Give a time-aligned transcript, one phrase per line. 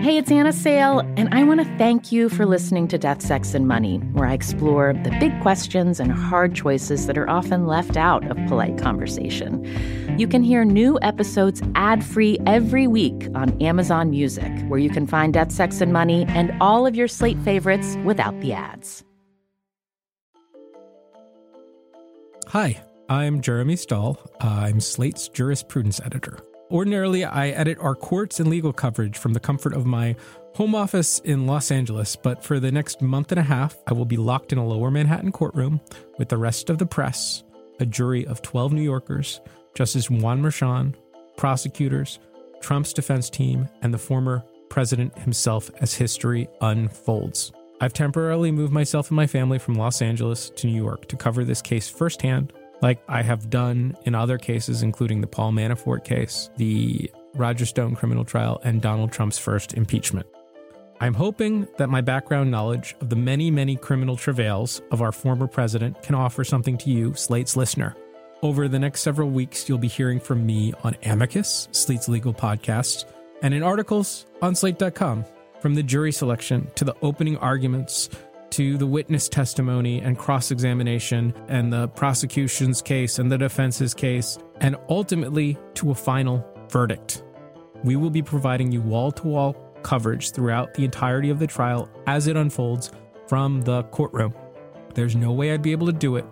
[0.00, 3.52] Hey, it's Anna Sale, and I want to thank you for listening to Death, Sex,
[3.52, 7.96] and Money, where I explore the big questions and hard choices that are often left
[7.96, 9.66] out of polite conversation.
[10.16, 15.04] You can hear new episodes ad free every week on Amazon Music, where you can
[15.04, 19.02] find Death, Sex, and Money and all of your Slate favorites without the ads.
[22.46, 24.16] Hi, I'm Jeremy Stahl.
[24.40, 26.38] I'm Slate's jurisprudence editor.
[26.70, 30.16] Ordinarily, I edit our courts and legal coverage from the comfort of my
[30.54, 34.04] home office in Los Angeles, but for the next month and a half, I will
[34.04, 35.80] be locked in a lower Manhattan courtroom
[36.18, 37.42] with the rest of the press,
[37.80, 39.40] a jury of 12 New Yorkers,
[39.74, 40.94] Justice Juan Merchan,
[41.38, 42.18] prosecutors,
[42.60, 47.50] Trump's defense team, and the former president himself as history unfolds.
[47.80, 51.44] I've temporarily moved myself and my family from Los Angeles to New York to cover
[51.44, 56.50] this case firsthand like I have done in other cases, including the Paul Manafort case,
[56.56, 60.26] the Roger Stone criminal trial, and Donald Trump's first impeachment.
[61.00, 65.46] I'm hoping that my background knowledge of the many, many criminal travails of our former
[65.46, 67.94] president can offer something to you, Slate's listener.
[68.42, 73.04] Over the next several weeks, you'll be hearing from me on Amicus, Slate's legal podcast,
[73.42, 75.24] and in articles on Slate.com,
[75.60, 78.08] from the jury selection to the opening arguments
[78.50, 84.38] to the witness testimony and cross examination and the prosecution's case and the defense's case,
[84.60, 87.22] and ultimately to a final verdict.
[87.84, 91.88] We will be providing you wall to wall coverage throughout the entirety of the trial
[92.06, 92.90] as it unfolds
[93.26, 94.34] from the courtroom.
[94.94, 96.24] There's no way I'd be able to do it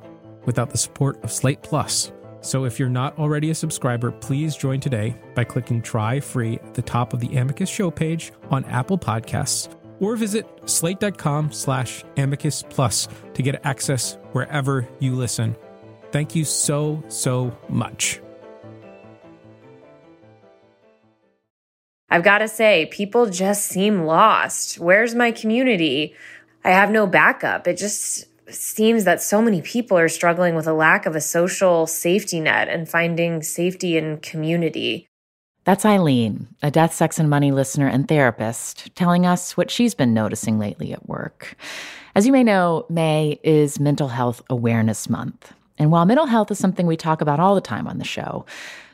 [0.44, 2.12] without the support of Slate Plus.
[2.40, 6.74] So if you're not already a subscriber, please join today by clicking try free at
[6.74, 12.62] the top of the Amicus show page on Apple Podcasts or visit slate.com slash amicus
[12.68, 15.56] plus to get access wherever you listen.
[16.12, 18.20] Thank you so, so much.
[22.08, 24.78] I've got to say, people just seem lost.
[24.78, 26.14] Where's my community?
[26.64, 27.66] I have no backup.
[27.66, 31.86] It just seems that so many people are struggling with a lack of a social
[31.86, 35.08] safety net and finding safety in community.
[35.66, 40.14] That's Eileen, a Death, Sex, and Money listener and therapist, telling us what she's been
[40.14, 41.56] noticing lately at work.
[42.14, 45.52] As you may know, May is Mental Health Awareness Month.
[45.76, 48.46] And while mental health is something we talk about all the time on the show,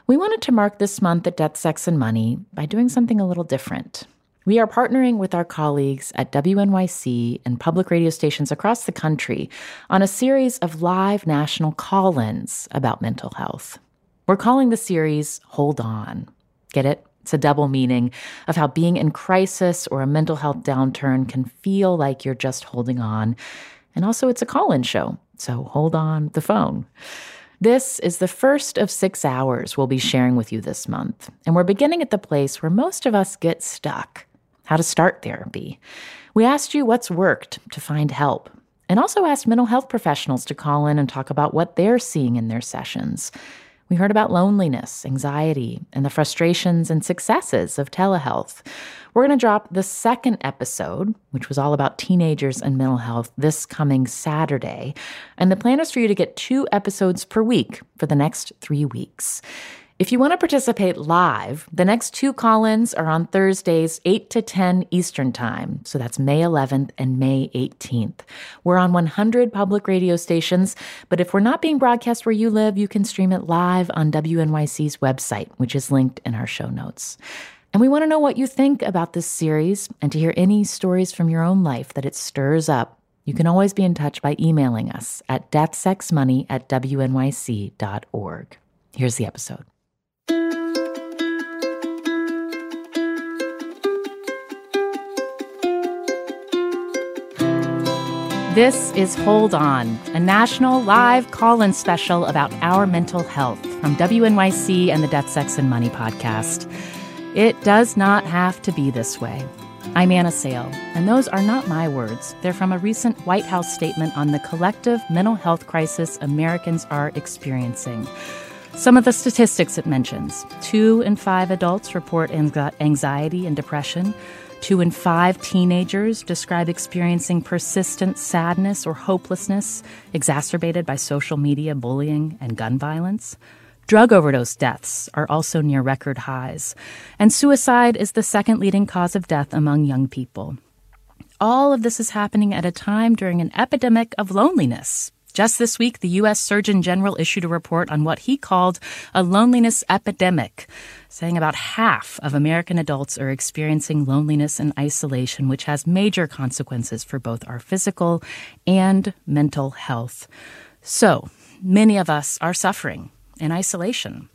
[0.06, 3.27] we wanted to mark this month at Death, Sex, and Money by doing something a
[3.28, 4.04] little different.
[4.47, 9.50] We are partnering with our colleagues at WNYC and public radio stations across the country
[9.91, 13.78] on a series of live national call ins about mental health.
[14.27, 16.31] We're calling the series Hold On.
[16.72, 17.05] Get it?
[17.22, 18.10] It's a double meaning
[18.49, 22.65] of how being in crisis or a mental health downturn can feel like you're just
[22.65, 23.37] holding on.
[23.94, 26.87] And also, it's a call in show, so hold on the phone.
[27.60, 31.31] This is the first of six hours we'll be sharing with you this month.
[31.47, 34.27] And we're beginning at the place where most of us get stuck
[34.65, 35.78] how to start therapy.
[36.34, 38.49] We asked you what's worked to find help,
[38.89, 42.37] and also asked mental health professionals to call in and talk about what they're seeing
[42.37, 43.31] in their sessions.
[43.92, 48.62] We heard about loneliness, anxiety, and the frustrations and successes of telehealth.
[49.12, 53.30] We're going to drop the second episode, which was all about teenagers and mental health,
[53.36, 54.94] this coming Saturday.
[55.36, 58.54] And the plan is for you to get two episodes per week for the next
[58.62, 59.42] three weeks.
[60.02, 64.30] If you want to participate live, the next two call ins are on Thursdays, 8
[64.30, 65.80] to 10 Eastern Time.
[65.84, 68.18] So that's May 11th and May 18th.
[68.64, 70.74] We're on 100 public radio stations,
[71.08, 74.10] but if we're not being broadcast where you live, you can stream it live on
[74.10, 77.16] WNYC's website, which is linked in our show notes.
[77.72, 80.64] And we want to know what you think about this series and to hear any
[80.64, 82.98] stories from your own life that it stirs up.
[83.24, 88.56] You can always be in touch by emailing us at deathsexmoney at wnyc.org.
[88.96, 89.64] Here's the episode.
[98.54, 103.96] This is Hold On, a national live call in special about our mental health from
[103.96, 106.70] WNYC and the Death, Sex, and Money podcast.
[107.34, 109.48] It does not have to be this way.
[109.94, 112.34] I'm Anna Sale, and those are not my words.
[112.42, 117.10] They're from a recent White House statement on the collective mental health crisis Americans are
[117.15, 118.06] experiencing.
[118.74, 124.12] Some of the statistics it mentions two in five adults report anxiety and depression.
[124.62, 129.82] Two in five teenagers describe experiencing persistent sadness or hopelessness
[130.12, 133.36] exacerbated by social media bullying and gun violence.
[133.88, 136.76] Drug overdose deaths are also near record highs,
[137.18, 140.56] and suicide is the second leading cause of death among young people.
[141.41, 145.78] All of this is happening at a time during an epidemic of loneliness Just this
[145.78, 146.41] week, the U.S.
[146.41, 148.78] Surgeon General issued a report on what he called
[149.15, 150.66] a loneliness epidemic,
[151.12, 157.04] saying about half of American adults are experiencing loneliness and isolation, which has major consequences
[157.04, 158.22] for both our physical
[158.66, 160.26] and mental health.
[160.80, 161.28] So,
[161.62, 164.30] many of us are suffering in isolation.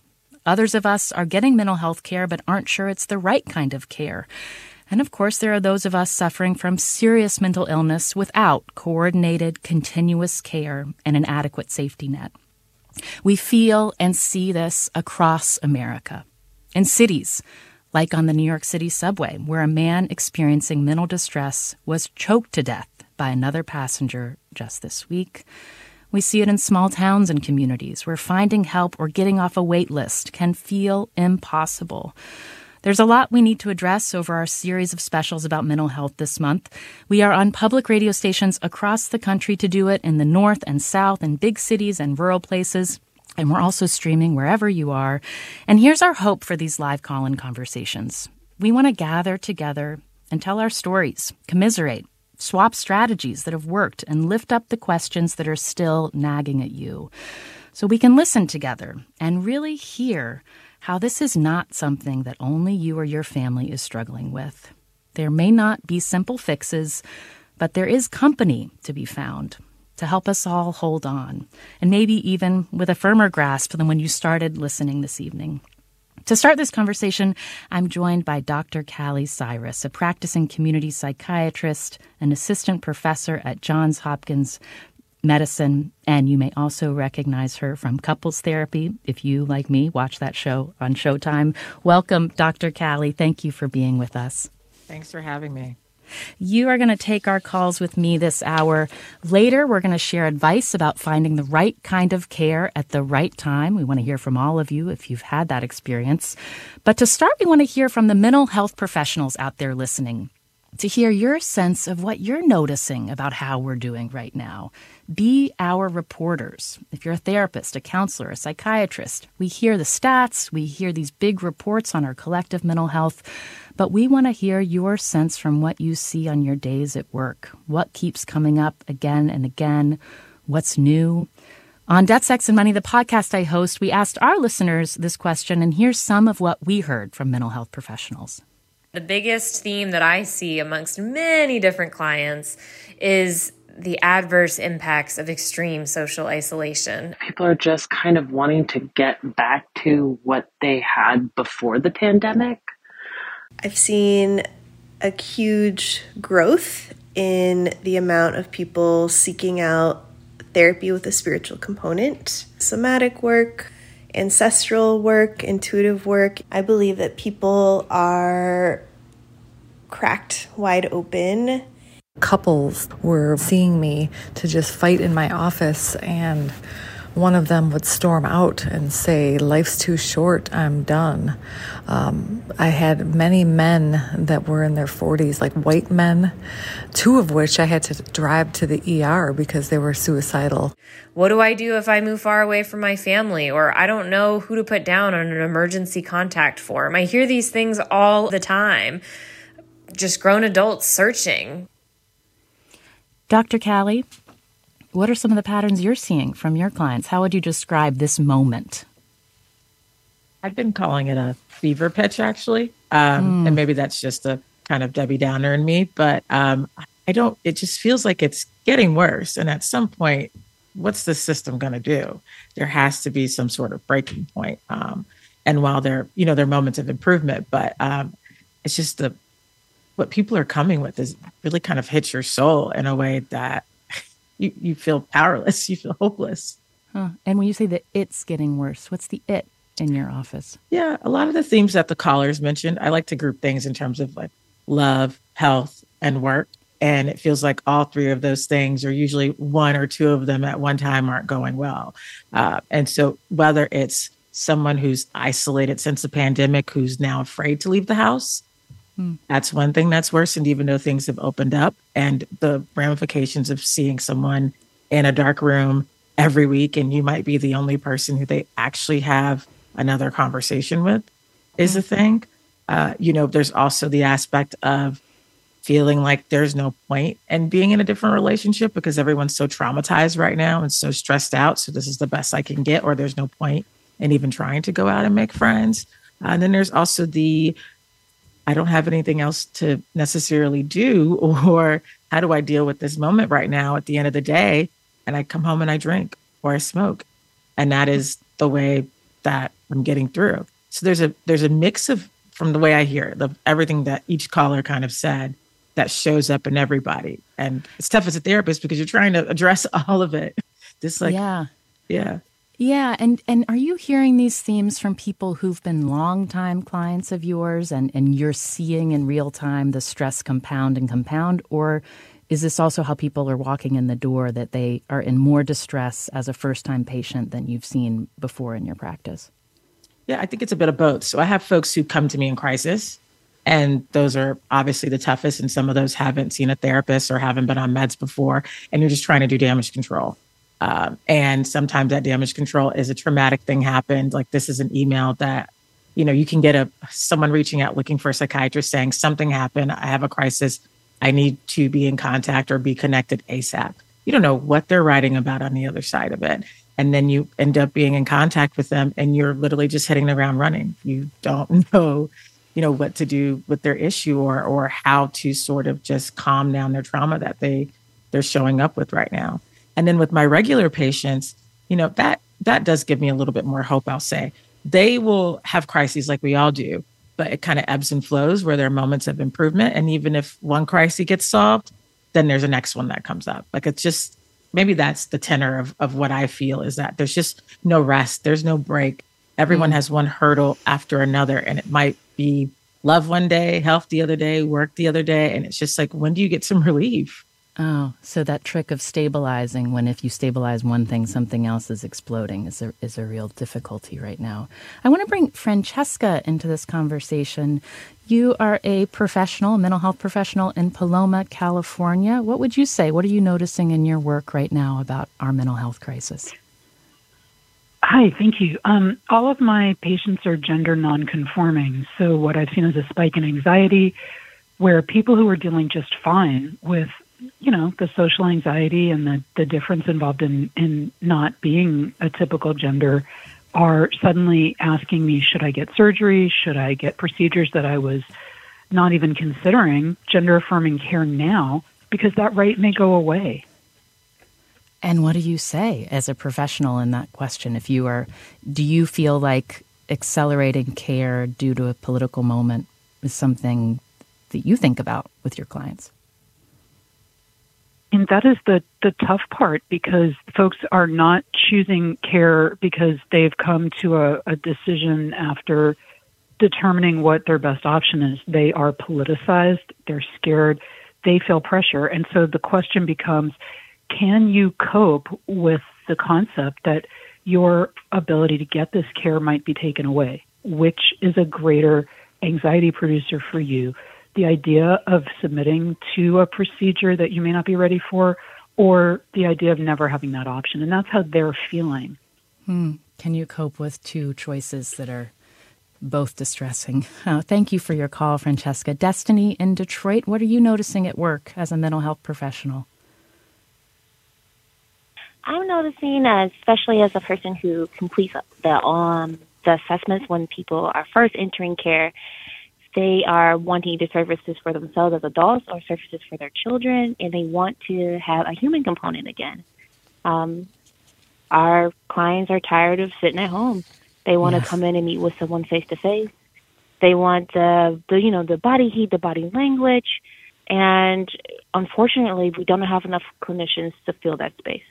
[0.46, 3.74] Others of us are getting mental health care but aren't sure it's the right kind
[3.74, 4.28] of care.
[4.92, 9.64] And of course, there are those of us suffering from serious mental illness without coordinated,
[9.64, 12.32] continuous care and an adequate safety net.
[13.24, 16.24] We feel and see this across America.
[16.78, 17.42] In cities,
[17.92, 22.54] like on the New York City subway, where a man experiencing mental distress was choked
[22.54, 22.88] to death
[23.18, 25.44] by another passenger just this week.
[26.12, 29.64] We see it in small towns and communities where finding help or getting off a
[29.64, 32.16] wait list can feel impossible.
[32.84, 36.14] There's a lot we need to address over our series of specials about mental health
[36.18, 36.70] this month.
[37.10, 40.64] We are on public radio stations across the country to do it in the north
[40.68, 43.00] and south, in big cities and rural places.
[43.36, 45.22] And we're also streaming wherever you are.
[45.68, 48.30] And here's our hope for these live call in conversations.
[48.60, 50.00] We want to gather together
[50.32, 52.06] and tell our stories, commiserate,
[52.38, 56.72] swap strategies that have worked, and lift up the questions that are still nagging at
[56.72, 57.12] you.
[57.74, 60.44] So we can listen together and really hear
[60.82, 64.74] how this is not something that only you or your family is struggling with.
[65.14, 67.04] There may not be simple fixes,
[67.58, 69.58] but there is company to be found
[69.98, 71.48] to help us all hold on,
[71.82, 75.62] and maybe even with a firmer grasp than when you started listening this evening.
[76.26, 77.36] To start this conversation,
[77.72, 78.84] I'm joined by Dr.
[78.84, 84.60] Kali Cyrus, a practicing community psychiatrist, an assistant professor at Johns Hopkins
[85.24, 85.94] medicine.
[86.06, 90.36] And you may also recognize her from couples therapy if you, like me, watch that
[90.36, 91.56] show on Showtime.
[91.84, 92.72] Welcome, Dr.
[92.72, 93.14] Kali.
[93.14, 94.50] Thank you for being with us.
[94.88, 95.78] Thanks for having me.
[96.40, 98.90] You are going to take our calls with me this hour.
[99.24, 103.04] Later, we're going to share advice about finding the right kind of care at the
[103.04, 103.76] right time.
[103.76, 106.36] We want to hear from all of you if you've had that experience.
[106.84, 110.30] But to start, we want to hear from the mental health professionals out there listening
[110.80, 114.72] to hear your sense of what you're noticing about how we're doing right now.
[115.14, 116.78] Be our reporters.
[116.92, 121.12] If you're a therapist, a counselor, a psychiatrist, we hear the stats, we hear these
[121.12, 123.24] big reports on our collective mental health,
[123.76, 127.12] but we want to hear your sense from what you see on your days at
[127.14, 127.50] work.
[127.66, 130.00] What keeps coming up again and again?
[130.46, 131.28] What's new?
[131.88, 135.64] On Death, Sex, and Money, the podcast I host, we asked our listeners this question,
[135.64, 138.42] and here's some of what we heard from mental health professionals.
[138.94, 142.58] The biggest theme that I see amongst many different clients
[143.00, 147.16] is the adverse impacts of extreme social isolation.
[147.22, 151.92] People are just kind of wanting to get back to what they had before the
[151.92, 152.60] pandemic.
[153.64, 154.44] I've seen
[155.02, 160.06] a huge growth in the amount of people seeking out
[160.54, 163.72] therapy with a spiritual component, somatic work,
[164.18, 166.42] ancestral work, intuitive work.
[166.52, 168.82] I believe that people are
[169.90, 171.64] cracked wide open.
[172.20, 176.52] Couples were seeing me to just fight in my office and
[177.18, 181.38] one of them would storm out and say, Life's too short, I'm done.
[181.88, 186.32] Um, I had many men that were in their 40s, like white men,
[186.94, 190.74] two of which I had to drive to the ER because they were suicidal.
[191.16, 194.10] What do I do if I move far away from my family or I don't
[194.10, 196.96] know who to put down on an emergency contact form?
[196.96, 199.02] I hear these things all the time.
[199.96, 201.68] Just grown adults searching.
[203.28, 203.58] Dr.
[203.58, 204.06] Kali,
[204.98, 207.06] what are some of the patterns you're seeing from your clients?
[207.06, 208.84] How would you describe this moment?
[210.42, 212.74] I've been calling it a fever pitch, actually.
[212.90, 213.48] Um, mm.
[213.48, 216.68] And maybe that's just a kind of Debbie Downer in me, but um,
[217.08, 219.38] I don't, it just feels like it's getting worse.
[219.38, 220.32] And at some point,
[220.74, 222.20] what's the system going to do?
[222.56, 224.60] There has to be some sort of breaking point.
[224.68, 225.06] Um,
[225.46, 228.18] and while there, you know, there are moments of improvement, but um,
[228.64, 229.14] it's just the,
[229.96, 233.20] what people are coming with is really kind of hits your soul in a way
[233.30, 233.64] that
[234.38, 236.58] you, you feel powerless, you feel hopeless.
[236.94, 237.10] Huh.
[237.26, 239.48] And when you say that it's getting worse, what's the it
[239.80, 240.58] in your office?
[240.70, 243.66] Yeah, a lot of the themes that the callers mentioned, I like to group things
[243.66, 244.32] in terms of like
[244.66, 246.48] love, health, and work.
[246.80, 250.28] And it feels like all three of those things, or usually one or two of
[250.28, 251.96] them at one time, aren't going well.
[252.32, 257.70] Uh, and so, whether it's someone who's isolated since the pandemic, who's now afraid to
[257.70, 258.44] leave the house,
[259.00, 259.18] Mm.
[259.28, 261.76] That's one thing that's worsened, even though things have opened up.
[261.96, 264.54] And the ramifications of seeing someone
[264.90, 265.88] in a dark room
[266.18, 270.84] every week and you might be the only person who they actually have another conversation
[270.84, 271.04] with
[271.58, 271.86] is a mm.
[271.86, 272.24] thing.
[272.68, 275.02] Uh, you know, there's also the aspect of
[275.62, 280.18] feeling like there's no point in being in a different relationship because everyone's so traumatized
[280.18, 281.60] right now and so stressed out.
[281.60, 283.66] So this is the best I can get, or there's no point
[284.00, 285.86] in even trying to go out and make friends.
[286.24, 287.56] Uh, and then there's also the
[288.48, 292.98] I don't have anything else to necessarily do, or how do I deal with this
[292.98, 294.70] moment right now at the end of the day?
[295.06, 297.06] And I come home and I drink or I smoke.
[297.58, 298.86] And that is the way
[299.24, 300.46] that I'm getting through.
[300.70, 303.86] So there's a there's a mix of from the way I hear it, the, everything
[303.86, 305.34] that each caller kind of said
[305.74, 307.20] that shows up in everybody.
[307.38, 310.38] And it's tough as a therapist because you're trying to address all of it.
[310.82, 311.46] Just like yeah.
[311.88, 312.20] Yeah.
[312.60, 317.24] Yeah, and and are you hearing these themes from people who've been longtime clients of
[317.24, 321.84] yours and and you're seeing in real time the stress compound and compound or
[322.30, 325.44] is this also how people are walking in the door that they are in more
[325.44, 329.32] distress as a first-time patient than you've seen before in your practice?
[330.08, 331.04] Yeah, I think it's a bit of both.
[331.04, 333.00] So I have folks who come to me in crisis
[333.46, 337.20] and those are obviously the toughest and some of those haven't seen a therapist or
[337.20, 340.18] haven't been on meds before and you're just trying to do damage control
[340.60, 344.14] um, and sometimes that damage control is a traumatic thing happened.
[344.14, 345.52] Like this is an email that,
[345.96, 349.30] you know, you can get a someone reaching out looking for a psychiatrist saying something
[349.30, 349.72] happened.
[349.72, 350.60] I have a crisis.
[351.02, 353.76] I need to be in contact or be connected ASAP.
[354.06, 356.44] You don't know what they're writing about on the other side of it.
[356.78, 360.06] And then you end up being in contact with them and you're literally just hitting
[360.06, 360.76] the ground running.
[360.84, 362.10] You don't know,
[362.56, 366.16] you know, what to do with their issue or or how to sort of just
[366.16, 367.68] calm down their trauma that they
[368.10, 369.40] they're showing up with right now.
[369.78, 371.36] And then with my regular patients,
[371.70, 374.34] you know, that that does give me a little bit more hope, I'll say.
[374.66, 376.84] They will have crises like we all do,
[377.16, 379.76] but it kind of ebbs and flows where there are moments of improvement.
[379.76, 381.72] And even if one crisis gets solved,
[382.14, 383.46] then there's a next one that comes up.
[383.54, 384.18] Like it's just
[384.54, 388.24] maybe that's the tenor of, of what I feel is that there's just no rest,
[388.24, 389.04] there's no break.
[389.38, 389.74] Everyone mm.
[389.74, 392.50] has one hurdle after another, and it might be
[392.84, 395.36] love one day, health the other day, work the other day.
[395.36, 397.24] And it's just like, when do you get some relief?
[397.60, 401.84] Oh, so that trick of stabilizing when if you stabilize one thing, something else is
[401.84, 404.48] exploding is a, is a real difficulty right now.
[404.84, 407.64] I want to bring Francesca into this conversation.
[408.06, 412.22] You are a professional, mental health professional in Paloma, California.
[412.22, 412.92] What would you say?
[412.92, 416.32] What are you noticing in your work right now about our mental health crisis?
[417.82, 418.60] Hi, thank you.
[418.66, 421.88] Um, all of my patients are gender nonconforming.
[421.98, 423.96] So, what I've seen is a spike in anxiety
[424.58, 426.90] where people who are dealing just fine with
[427.40, 432.10] you know the social anxiety and the, the difference involved in in not being a
[432.10, 433.04] typical gender
[433.54, 436.30] are suddenly asking me should i get surgery?
[436.30, 438.04] Should i get procedures that i was
[438.72, 441.64] not even considering gender affirming care now?
[441.90, 443.46] Because that right may go away.
[444.84, 447.56] And what do you say as a professional in that question?
[447.56, 448.08] If you are
[448.52, 452.68] do you feel like accelerating care due to a political moment
[453.02, 453.80] is something
[454.30, 455.92] that you think about with your clients
[457.98, 463.36] and that is the, the tough part because folks are not choosing care because they've
[463.44, 465.76] come to a, a decision after
[466.38, 468.20] determining what their best option is.
[468.28, 470.62] They are politicized, they're scared,
[471.06, 471.88] they feel pressure.
[471.88, 473.34] And so the question becomes
[473.90, 476.86] can you cope with the concept that
[477.24, 480.24] your ability to get this care might be taken away?
[480.44, 481.90] Which is a greater
[482.22, 483.74] anxiety producer for you?
[484.18, 488.18] The idea of submitting to a procedure that you may not be ready for,
[488.58, 490.62] or the idea of never having that option.
[490.62, 491.98] And that's how they're feeling.
[492.46, 492.74] Hmm.
[492.98, 495.12] Can you cope with two choices that are
[495.82, 496.86] both distressing?
[497.06, 498.74] Oh, thank you for your call, Francesca.
[498.74, 502.68] Destiny in Detroit, what are you noticing at work as a mental health professional?
[505.24, 510.72] I'm noticing, uh, especially as a person who completes the um, the assessments when people
[510.74, 511.94] are first entering care,
[512.78, 517.12] they are wanting either services for themselves as adults or services for their children, and
[517.12, 519.44] they want to have a human component again.
[520.06, 520.48] Um,
[521.32, 523.64] our clients are tired of sitting at home.
[524.06, 524.44] They want yes.
[524.44, 526.12] to come in and meet with someone face to face.
[526.80, 530.00] They want the, the you know the body heat, the body language,
[530.48, 531.10] and
[531.56, 534.70] unfortunately, we don't have enough clinicians to fill that space.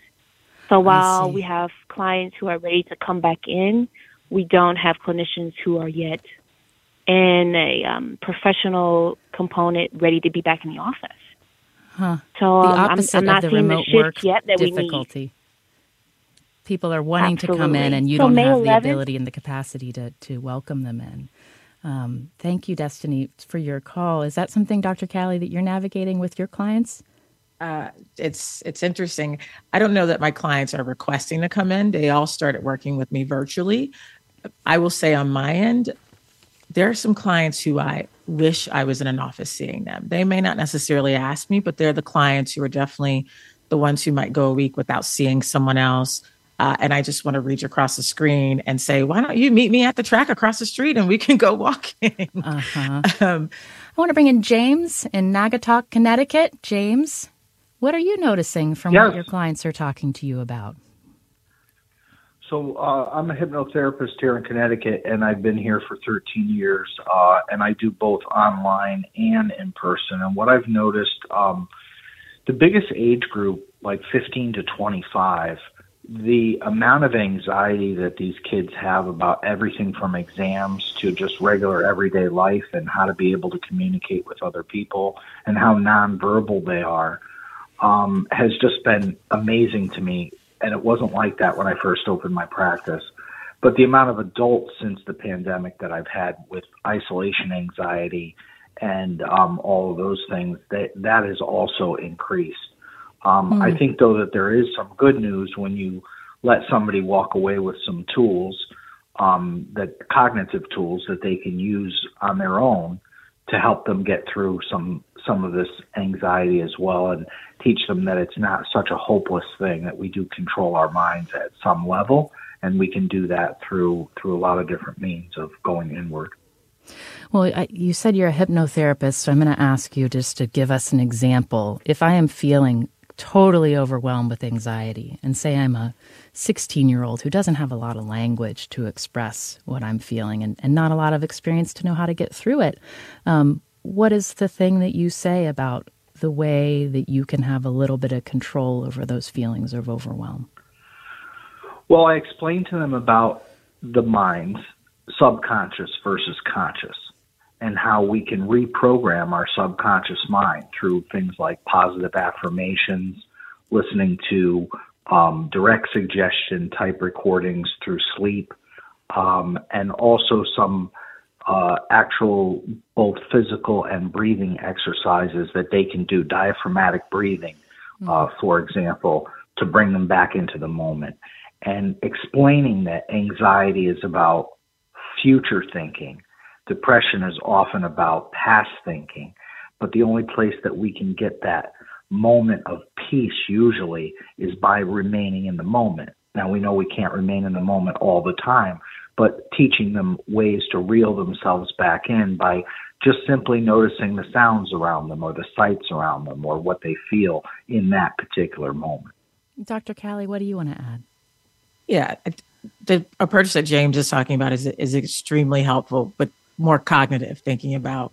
[0.68, 3.88] So while we have clients who are ready to come back in,
[4.30, 6.20] we don't have clinicians who are yet
[7.06, 11.10] and a um, professional component ready to be back in the office.
[11.92, 12.18] Huh.
[12.38, 14.58] So the um, opposite I'm, I'm not of the seeing remote the shift yet that
[14.58, 15.18] difficulty.
[15.18, 15.32] we need.
[16.64, 17.58] People are wanting Absolutely.
[17.58, 19.92] to come in, and you so don't May have 11th, the ability and the capacity
[19.92, 21.28] to to welcome them in.
[21.84, 24.22] Um, thank you, Destiny, for your call.
[24.22, 25.06] Is that something, Dr.
[25.06, 27.04] Kali, that you're navigating with your clients?
[27.60, 29.38] Uh, it's it's interesting.
[29.72, 31.92] I don't know that my clients are requesting to come in.
[31.92, 33.92] They all started working with me virtually.
[34.66, 35.90] I will say on my end,
[36.76, 40.04] there are some clients who I wish I was in an office seeing them.
[40.08, 43.26] They may not necessarily ask me, but they're the clients who are definitely
[43.70, 46.22] the ones who might go a week without seeing someone else.
[46.58, 49.50] Uh, and I just want to reach across the screen and say, why don't you
[49.50, 52.28] meet me at the track across the street and we can go walking?
[52.44, 53.02] Uh-huh.
[53.26, 53.48] Um,
[53.96, 56.62] I want to bring in James in Naugatuck, Connecticut.
[56.62, 57.30] James,
[57.78, 59.06] what are you noticing from yes.
[59.06, 60.76] what your clients are talking to you about?
[62.48, 66.88] So uh, I'm a hypnotherapist here in Connecticut, and I've been here for 13 years,
[67.12, 70.22] uh, and I do both online and in person.
[70.22, 71.68] And what I've noticed, um,
[72.46, 75.58] the biggest age group, like 15 to 25,
[76.08, 81.84] the amount of anxiety that these kids have about everything from exams to just regular
[81.84, 86.64] everyday life and how to be able to communicate with other people and how nonverbal
[86.64, 87.20] they are
[87.80, 92.08] um, has just been amazing to me and it wasn't like that when I first
[92.08, 93.02] opened my practice.
[93.62, 98.36] But the amount of adults since the pandemic that I've had with isolation anxiety
[98.80, 102.58] and um, all of those things that that has also increased.
[103.24, 103.62] Um, mm.
[103.62, 106.02] I think though that there is some good news when you
[106.42, 108.56] let somebody walk away with some tools,
[109.18, 113.00] um, that cognitive tools that they can use on their own
[113.48, 117.26] to help them get through some some of this anxiety as well and
[117.62, 121.30] teach them that it's not such a hopeless thing that we do control our minds
[121.34, 125.36] at some level and we can do that through through a lot of different means
[125.36, 126.30] of going inward
[127.32, 130.46] well, I, you said you're a hypnotherapist, so I'm going to ask you just to
[130.46, 131.82] give us an example.
[131.84, 135.94] If I am feeling totally overwhelmed with anxiety, and say I'm a
[136.34, 140.42] 16 year old who doesn't have a lot of language to express what I'm feeling
[140.42, 142.78] and, and not a lot of experience to know how to get through it,
[143.24, 145.88] um, what is the thing that you say about
[146.20, 149.88] the way that you can have a little bit of control over those feelings of
[149.88, 150.48] overwhelm?
[151.88, 153.44] Well, I explain to them about
[153.82, 154.58] the mind's
[155.18, 156.96] subconscious versus conscious
[157.60, 163.16] and how we can reprogram our subconscious mind through things like positive affirmations,
[163.70, 164.68] listening to
[165.10, 168.52] um, direct suggestion type recordings through sleep,
[169.14, 170.90] um, and also some
[171.46, 172.62] uh, actual
[172.94, 177.54] both physical and breathing exercises that they can do, diaphragmatic breathing,
[178.02, 178.40] uh, mm-hmm.
[178.40, 181.16] for example, to bring them back into the moment.
[181.62, 184.50] And explaining that anxiety is about
[185.22, 186.20] future thinking,
[186.66, 189.34] depression is often about past thinking,
[189.80, 191.72] but the only place that we can get that
[192.10, 196.10] moment of peace usually is by remaining in the moment.
[196.34, 198.78] Now we know we can't remain in the moment all the time,
[199.16, 202.62] but teaching them ways to reel themselves back in by
[203.02, 206.96] just simply noticing the sounds around them or the sights around them or what they
[207.10, 209.14] feel in that particular moment.
[209.62, 209.94] Dr.
[209.94, 211.02] Kali, what do you want to add?
[211.86, 212.16] Yeah,
[212.84, 217.74] the approach that James is talking about is is extremely helpful, but more cognitive, thinking
[217.74, 218.12] about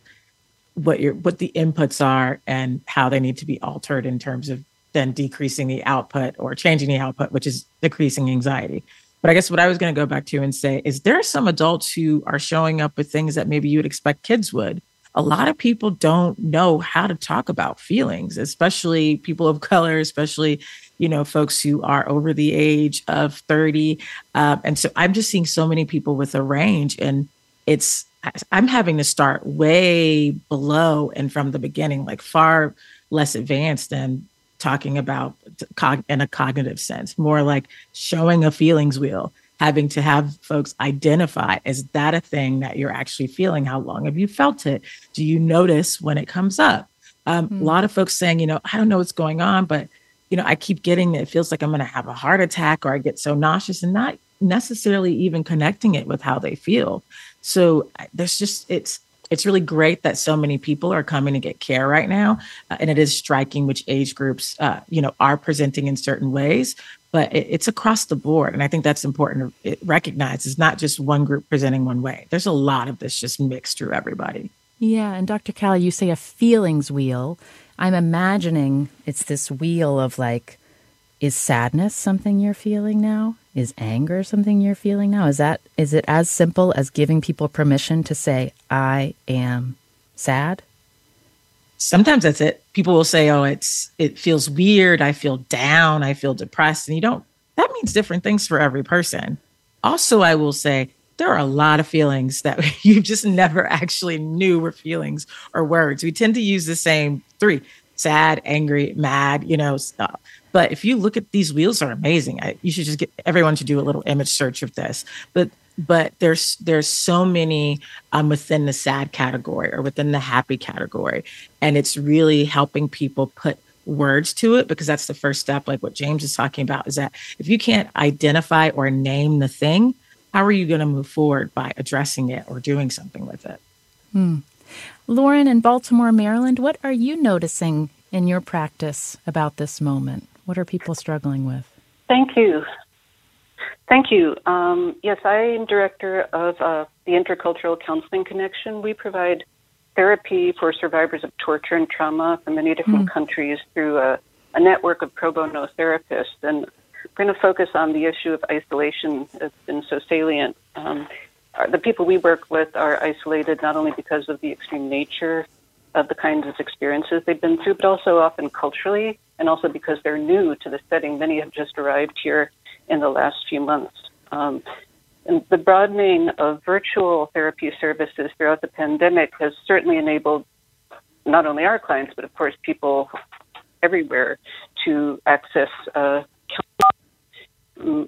[0.75, 4.49] what your what the inputs are and how they need to be altered in terms
[4.49, 4.63] of
[4.93, 8.83] then decreasing the output or changing the output, which is decreasing anxiety.
[9.23, 11.17] But I guess what I was going to go back to and say is there
[11.17, 14.53] are some adults who are showing up with things that maybe you would expect kids
[14.53, 14.81] would.
[15.15, 19.97] A lot of people don't know how to talk about feelings, especially people of color,
[19.97, 20.59] especially
[20.97, 23.99] you know folks who are over the age of 30
[24.36, 27.27] um, and so i'm just seeing so many people with a range and
[27.65, 28.05] it's
[28.51, 32.75] i'm having to start way below and from the beginning like far
[33.09, 34.27] less advanced than
[34.63, 35.36] talking about
[35.76, 40.73] cog- in a cognitive sense, more like showing a feelings wheel, having to have folks
[40.80, 43.65] identify is that a thing that you're actually feeling?
[43.65, 44.82] How long have you felt it?
[45.13, 46.89] Do you notice when it comes up?
[47.26, 47.62] Um, mm-hmm.
[47.62, 49.89] A lot of folks saying, you know, I don't know what's going on, but
[50.30, 52.86] you know, I keep getting it feels like I'm going to have a heart attack
[52.86, 57.04] or I get so nauseous and not necessarily even connecting it with how they feel.
[57.41, 58.99] So there's just it's
[59.33, 62.77] it's really great that so many people are coming to get care right now, uh,
[62.79, 66.75] and it is striking which age groups uh, you know are presenting in certain ways.
[67.11, 70.45] But it, it's across the board, and I think that's important to recognize.
[70.45, 72.27] It's not just one group presenting one way.
[72.29, 74.49] There's a lot of this just mixed through everybody.
[74.79, 75.51] Yeah, and Dr.
[75.51, 77.39] Kali, you say a feelings wheel.
[77.79, 80.59] I'm imagining it's this wheel of like,
[81.23, 83.38] is sadness something you're feeling now?
[83.55, 85.27] Is anger something you're feeling now?
[85.27, 89.77] Is that is it as simple as giving people permission to say I am
[90.17, 90.63] sad?
[91.77, 92.62] Sometimes that's it.
[92.73, 95.01] People will say, "Oh, it's it feels weird.
[95.01, 96.03] I feel down.
[96.03, 97.23] I feel depressed." And you don't
[97.55, 99.38] that means different things for every person.
[99.81, 104.17] Also, I will say there are a lot of feelings that you just never actually
[104.17, 106.03] knew were feelings or words.
[106.03, 107.62] We tend to use the same three
[107.95, 110.19] sad, angry, mad, you know, stuff.
[110.51, 112.41] But if you look at these wheels are amazing.
[112.41, 115.06] I, you should just get everyone should do a little image search of this.
[115.34, 117.79] But but there's there's so many
[118.12, 121.23] um, within the sad category or within the happy category
[121.62, 125.82] and it's really helping people put words to it because that's the first step like
[125.82, 129.93] what james is talking about is that if you can't identify or name the thing
[130.34, 133.60] how are you going to move forward by addressing it or doing something with it
[134.12, 134.38] hmm.
[135.07, 140.57] Lauren in baltimore maryland what are you noticing in your practice about this moment what
[140.57, 141.65] are people struggling with
[142.07, 142.63] thank you
[143.89, 144.35] Thank you.
[144.45, 148.81] Um, yes, I am director of uh, the Intercultural Counseling Connection.
[148.81, 149.43] We provide
[149.95, 153.13] therapy for survivors of torture and trauma from many different mm.
[153.13, 154.19] countries through a,
[154.55, 156.41] a, network of pro bono therapists.
[156.41, 160.55] And we're going to focus on the issue of isolation that's been so salient.
[160.75, 161.07] Um,
[161.71, 165.45] the people we work with are isolated not only because of the extreme nature
[165.95, 169.99] of the kinds of experiences they've been through, but also often culturally, and also because
[170.03, 171.19] they're new to the setting.
[171.19, 172.51] Many have just arrived here
[172.87, 173.95] in the last few months.
[174.31, 174.63] Um,
[175.25, 180.45] and the broadening of virtual therapy services throughout the pandemic has certainly enabled
[181.25, 183.09] not only our clients, but of course people
[183.81, 184.37] everywhere
[184.85, 186.23] to access uh,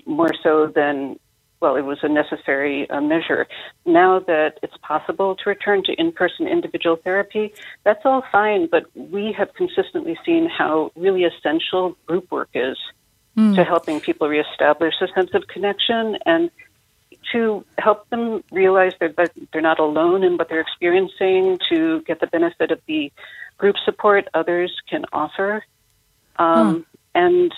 [0.06, 1.20] more so than
[1.66, 3.48] well, it was a necessary uh, measure.
[3.88, 8.84] Now that it's possible to return to in person individual therapy, that's all fine, but
[8.94, 12.78] we have consistently seen how really essential group work is
[13.36, 13.56] mm.
[13.56, 16.52] to helping people reestablish a sense of connection and
[17.32, 19.16] to help them realize that
[19.52, 23.12] they're not alone in what they're experiencing, to get the benefit of the
[23.58, 25.66] group support others can offer.
[26.36, 26.86] Um, mm.
[27.16, 27.52] And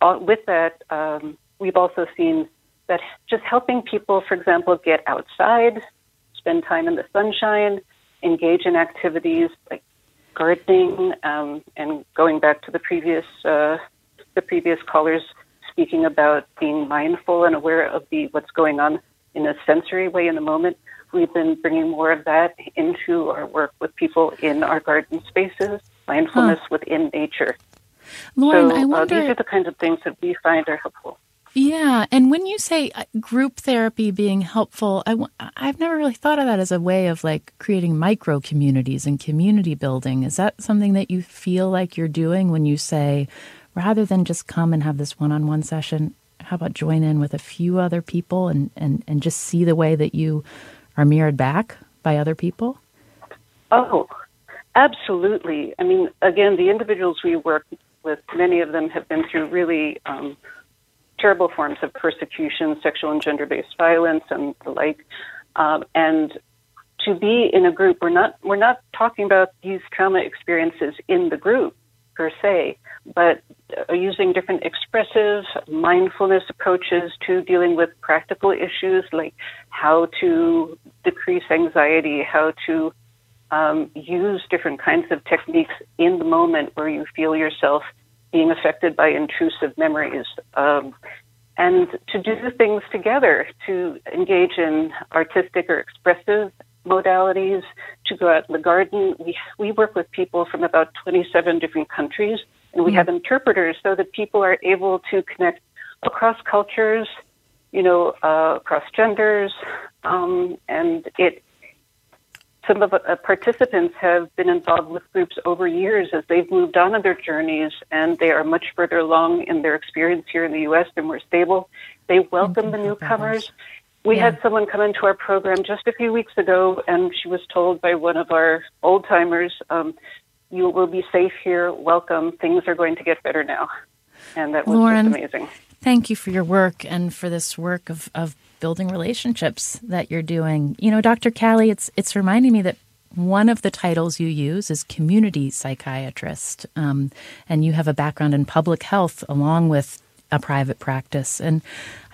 [0.00, 2.48] uh, with that, um, we've also seen
[2.88, 5.82] that just helping people, for example, get outside,
[6.34, 7.80] spend time in the sunshine,
[8.22, 9.82] engage in activities like
[10.34, 13.76] gardening, um, and going back to the previous uh,
[14.34, 15.22] the previous callers
[15.70, 19.00] speaking about being mindful and aware of the what's going on
[19.34, 20.76] in a sensory way in the moment.
[21.12, 25.80] We've been bringing more of that into our work with people in our garden spaces,
[26.08, 26.68] mindfulness huh.
[26.70, 27.56] within nature.
[28.36, 29.14] Lauren, so, I wonder.
[29.14, 31.18] Uh, these are the kinds of things that we find are helpful.
[31.54, 35.16] Yeah, and when you say uh, group therapy being helpful, I,
[35.56, 39.20] I've never really thought of that as a way of like creating micro communities and
[39.20, 40.22] community building.
[40.22, 43.28] Is that something that you feel like you're doing when you say
[43.74, 47.38] rather than just come and have this one-on-one session how about join in with a
[47.38, 50.44] few other people and, and, and just see the way that you
[50.96, 52.78] are mirrored back by other people
[53.70, 54.06] oh
[54.74, 57.66] absolutely i mean again the individuals we work
[58.02, 60.36] with many of them have been through really um,
[61.22, 65.06] terrible forms of persecution sexual and gender-based violence and the like.
[65.56, 66.32] Um, and
[67.04, 71.30] to be in a group we're not we're not talking about these trauma experiences in
[71.30, 71.76] the group
[72.14, 72.78] per se,
[73.14, 73.42] but
[73.88, 79.34] uh, using different expressive mindfulness approaches to dealing with practical issues like
[79.70, 82.92] how to decrease anxiety, how to
[83.50, 87.82] um, use different kinds of techniques in the moment where you feel yourself
[88.32, 90.26] being affected by intrusive memories.
[90.54, 90.94] Um,
[91.58, 96.50] and to do things together, to engage in artistic or expressive
[96.86, 97.62] modalities
[98.06, 99.14] to go out in the garden.
[99.18, 102.38] We, we work with people from about 27 different countries,
[102.72, 102.98] and we mm-hmm.
[102.98, 105.60] have interpreters so that people are able to connect
[106.02, 107.06] across cultures,
[107.70, 109.52] you know, uh, across genders,
[110.04, 111.42] um, and it.
[112.66, 116.76] Some of the uh, participants have been involved with groups over years as they've moved
[116.76, 120.52] on in their journeys, and they are much further along in their experience here in
[120.52, 120.86] the U.S.
[120.94, 121.68] They're more stable.
[122.06, 123.50] They welcome the newcomers.
[124.04, 124.24] We yeah.
[124.24, 127.80] had someone come into our program just a few weeks ago, and she was told
[127.80, 129.94] by one of our old timers, um,
[130.50, 131.72] "You will be safe here.
[131.72, 132.32] Welcome.
[132.32, 133.68] Things are going to get better now."
[134.36, 135.48] And that was Lauren, amazing.
[135.82, 140.22] Thank you for your work and for this work of, of building relationships that you're
[140.22, 140.76] doing.
[140.78, 141.32] You know, Dr.
[141.32, 142.76] Kali, it's it's reminding me that
[143.16, 147.10] one of the titles you use is community psychiatrist, um,
[147.48, 151.40] and you have a background in public health along with a private practice.
[151.40, 151.62] And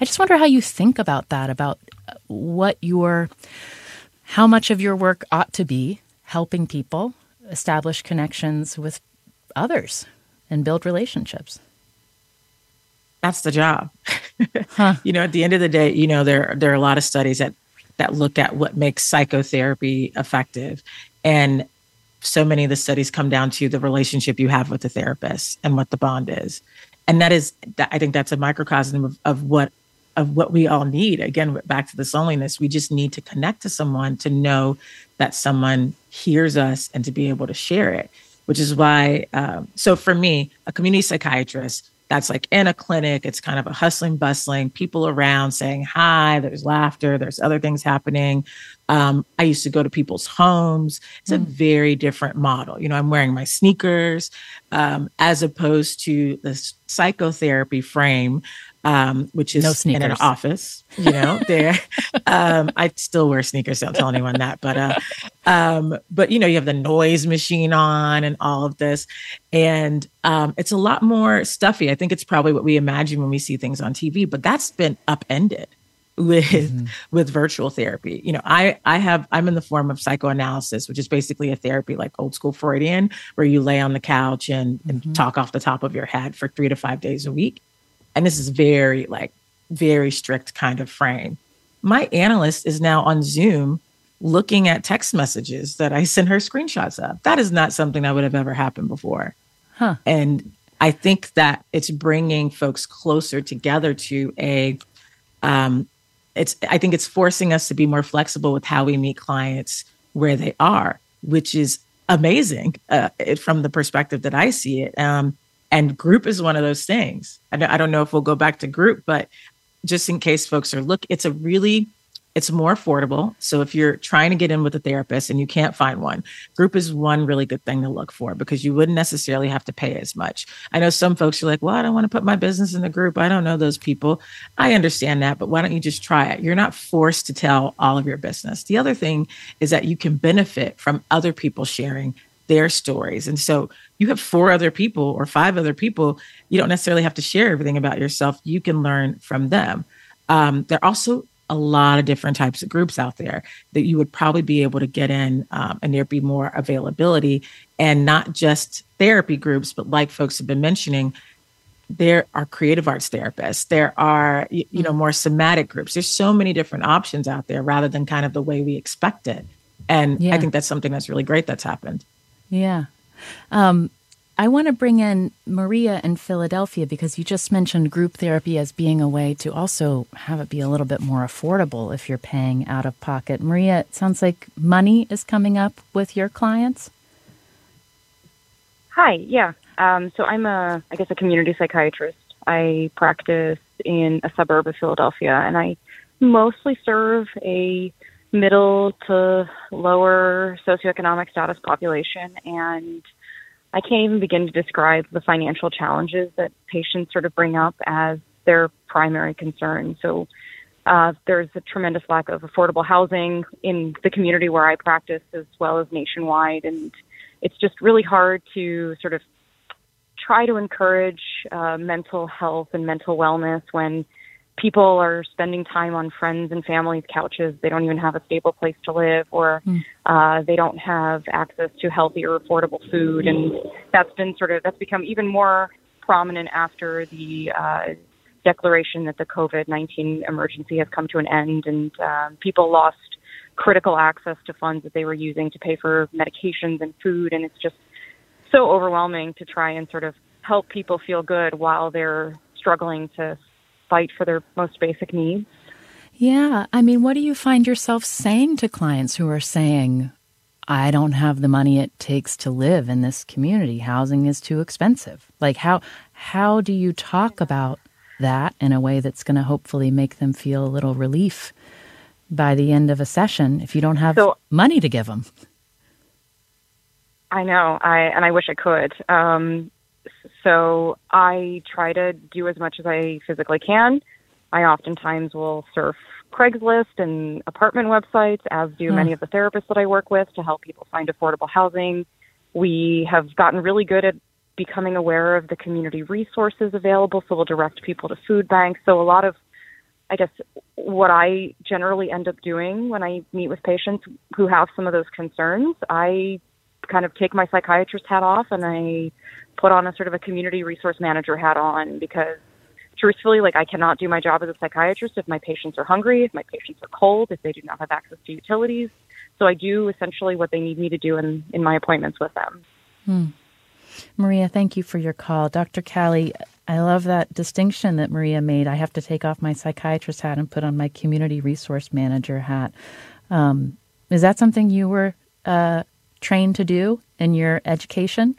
[0.00, 1.78] I just wonder how you think about that, about
[2.26, 3.28] what your,
[4.24, 7.12] how much of your work ought to be helping people
[7.50, 9.00] establish connections with
[9.54, 10.06] others
[10.50, 11.60] and build relationships.
[13.22, 13.90] That's the job.
[14.70, 14.94] huh.
[15.02, 16.98] You know, at the end of the day, you know, there there are a lot
[16.98, 17.54] of studies that
[17.96, 20.82] that look at what makes psychotherapy effective.
[21.24, 21.68] And
[22.20, 25.58] so many of the studies come down to the relationship you have with the therapist
[25.62, 26.62] and what the bond is
[27.06, 27.52] and that is
[27.90, 29.72] i think that's a microcosm of, of what
[30.16, 33.62] of what we all need again back to this loneliness we just need to connect
[33.62, 34.76] to someone to know
[35.18, 38.10] that someone hears us and to be able to share it
[38.46, 43.24] which is why um, so for me a community psychiatrist that's like in a clinic.
[43.24, 47.82] It's kind of a hustling, bustling, people around saying hi, there's laughter, there's other things
[47.82, 48.46] happening.
[48.88, 51.00] Um, I used to go to people's homes.
[51.20, 51.36] It's mm.
[51.36, 52.80] a very different model.
[52.80, 54.30] You know, I'm wearing my sneakers
[54.72, 56.54] um, as opposed to the
[56.86, 58.42] psychotherapy frame
[58.84, 61.74] um, which is no in an office, you know, there.
[62.26, 63.80] um, I still wear sneakers.
[63.80, 64.94] Don't tell anyone that, but, uh,
[65.48, 69.06] um, but you know, you have the noise machine on and all of this,
[69.52, 71.90] and um, it's a lot more stuffy.
[71.90, 74.70] I think it's probably what we imagine when we see things on TV, but that's
[74.70, 75.68] been upended
[76.16, 76.86] with mm-hmm.
[77.10, 78.20] with virtual therapy.
[78.24, 81.56] You know, I I have I'm in the form of psychoanalysis, which is basically a
[81.56, 85.12] therapy like old school Freudian, where you lay on the couch and, and mm-hmm.
[85.14, 87.60] talk off the top of your head for three to five days a week
[88.18, 89.32] and this is very like
[89.70, 91.38] very strict kind of frame.
[91.82, 93.80] My analyst is now on Zoom
[94.20, 97.22] looking at text messages that I sent her screenshots of.
[97.22, 99.34] That is not something that would have ever happened before.
[99.74, 99.96] Huh.
[100.04, 104.78] And I think that it's bringing folks closer together to a
[105.42, 105.88] um,
[106.34, 109.84] it's I think it's forcing us to be more flexible with how we meet clients
[110.12, 111.78] where they are, which is
[112.08, 114.96] amazing uh, it, from the perspective that I see it.
[114.98, 115.36] Um,
[115.70, 117.38] and group is one of those things.
[117.52, 119.28] I don't, I don't know if we'll go back to group, but
[119.84, 121.86] just in case folks are look, it's a really
[122.38, 123.34] it's more affordable.
[123.40, 126.22] So if you're trying to get in with a therapist and you can't find one,
[126.56, 129.72] group is one really good thing to look for because you wouldn't necessarily have to
[129.72, 130.46] pay as much.
[130.70, 132.82] I know some folks are like, well, I don't want to put my business in
[132.82, 133.18] the group.
[133.18, 134.22] I don't know those people.
[134.56, 136.38] I understand that, but why don't you just try it?
[136.38, 138.62] You're not forced to tell all of your business.
[138.62, 139.26] The other thing
[139.58, 142.14] is that you can benefit from other people sharing
[142.46, 143.26] their stories.
[143.26, 146.20] And so you have four other people or five other people,
[146.50, 148.40] you don't necessarily have to share everything about yourself.
[148.44, 149.84] You can learn from them.
[150.28, 153.96] Um, there are also a lot of different types of groups out there that you
[153.98, 157.42] would probably be able to get in um, and there'd be more availability.
[157.78, 161.14] And not just therapy groups, but like folks have been mentioning,
[161.90, 163.68] there are creative arts therapists.
[163.68, 165.94] There are you, you know more somatic groups.
[165.94, 169.26] There's so many different options out there rather than kind of the way we expect
[169.26, 169.46] it.
[169.88, 170.34] And yeah.
[170.34, 172.04] i think that's something that's really great that's happened.
[172.50, 172.86] Yeah.
[173.50, 173.90] Um,
[174.40, 178.70] I want to bring in Maria in Philadelphia because you just mentioned group therapy as
[178.70, 182.18] being a way to also have it be a little bit more affordable if you're
[182.18, 183.42] paying out of pocket.
[183.42, 186.88] Maria, it sounds like money is coming up with your clients.
[188.90, 189.54] Hi, yeah.
[189.76, 192.18] Um, so I'm a, I guess, a community psychiatrist.
[192.46, 195.76] I practice in a suburb of Philadelphia, and I
[196.20, 197.92] mostly serve a
[198.30, 202.36] middle to lower socioeconomic status population.
[202.44, 203.02] And
[203.72, 207.74] I can't even begin to describe the financial challenges that patients sort of bring up
[207.86, 209.96] as their primary concern.
[210.00, 210.26] So
[210.86, 215.44] uh, there's a tremendous lack of affordable housing in the community where I practice as
[215.58, 216.64] well as nationwide.
[216.64, 216.92] And
[217.42, 219.20] it's just really hard to sort of
[220.18, 221.20] try to encourage
[221.52, 224.06] uh, mental health and mental wellness when
[224.60, 227.54] people are spending time on friends and family's couches.
[227.62, 229.80] They don't even have a stable place to live, or mm.
[230.06, 233.26] uh, they don't have access to healthy or affordable food.
[233.26, 233.52] And
[233.92, 237.94] that's been sort of that's become even more prominent after the uh,
[238.44, 242.96] declaration that the COVID nineteen emergency has come to an end, and um, people lost
[243.56, 247.32] critical access to funds that they were using to pay for medications and food.
[247.32, 247.74] And it's just
[248.52, 253.36] so overwhelming to try and sort of help people feel good while they're struggling to
[253.88, 255.46] fight for their most basic needs.
[256.14, 256.66] Yeah.
[256.72, 260.10] I mean, what do you find yourself saying to clients who are saying,
[260.70, 263.78] I don't have the money it takes to live in this community.
[263.78, 265.32] Housing is too expensive.
[265.40, 265.80] Like how
[266.12, 267.80] how do you talk about
[268.20, 271.54] that in a way that's going to hopefully make them feel a little relief
[272.30, 275.24] by the end of a session if you don't have so, money to give them?
[277.30, 277.78] I know.
[277.80, 278.92] I and I wish I could.
[279.08, 279.70] Um,
[280.44, 284.00] so I try to do as much as I physically can.
[284.52, 285.96] I oftentimes will surf
[286.32, 288.96] Craigslist and apartment websites, as do hmm.
[288.96, 292.06] many of the therapists that I work with, to help people find affordable housing.
[292.54, 294.14] We have gotten really good at
[294.56, 298.80] becoming aware of the community resources available, so we'll direct people to food banks.
[298.84, 299.36] So a lot of,
[300.10, 300.30] I guess,
[300.74, 304.04] what I generally end up doing when I meet with patients
[304.36, 306.40] who have some of those concerns, I
[306.88, 309.10] kind of take my psychiatrist hat off and I
[309.56, 312.38] put on a sort of a community resource manager hat on because
[312.98, 316.24] truthfully, like I cannot do my job as a psychiatrist if my patients are hungry,
[316.24, 318.90] if my patients are cold, if they do not have access to utilities.
[319.38, 322.32] So I do essentially what they need me to do in, in my appointments with
[322.34, 322.64] them.
[323.04, 323.24] Hmm.
[324.16, 325.48] Maria, thank you for your call.
[325.48, 325.82] Dr.
[325.82, 326.32] Kali,
[326.66, 328.66] I love that distinction that Maria made.
[328.66, 332.40] I have to take off my psychiatrist hat and put on my community resource manager
[332.40, 332.72] hat.
[333.30, 333.78] Um,
[334.10, 335.84] is that something you were uh,
[336.20, 338.38] trained to do in your education?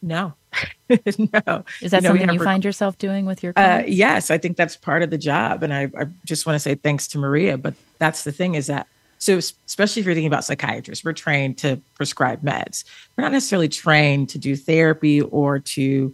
[0.00, 0.34] No,
[0.90, 0.96] no.
[0.98, 4.56] Is that You know, something you find yourself doing with your Uh, yes, I think
[4.56, 5.62] that's part of the job.
[5.62, 7.56] And I, I just want to say thanks to Maria.
[7.56, 8.86] But that's the thing is that,
[9.18, 12.84] so especially if you're thinking about psychiatrists, we're trained to prescribe meds.
[13.16, 16.12] We're not necessarily trained to do therapy or to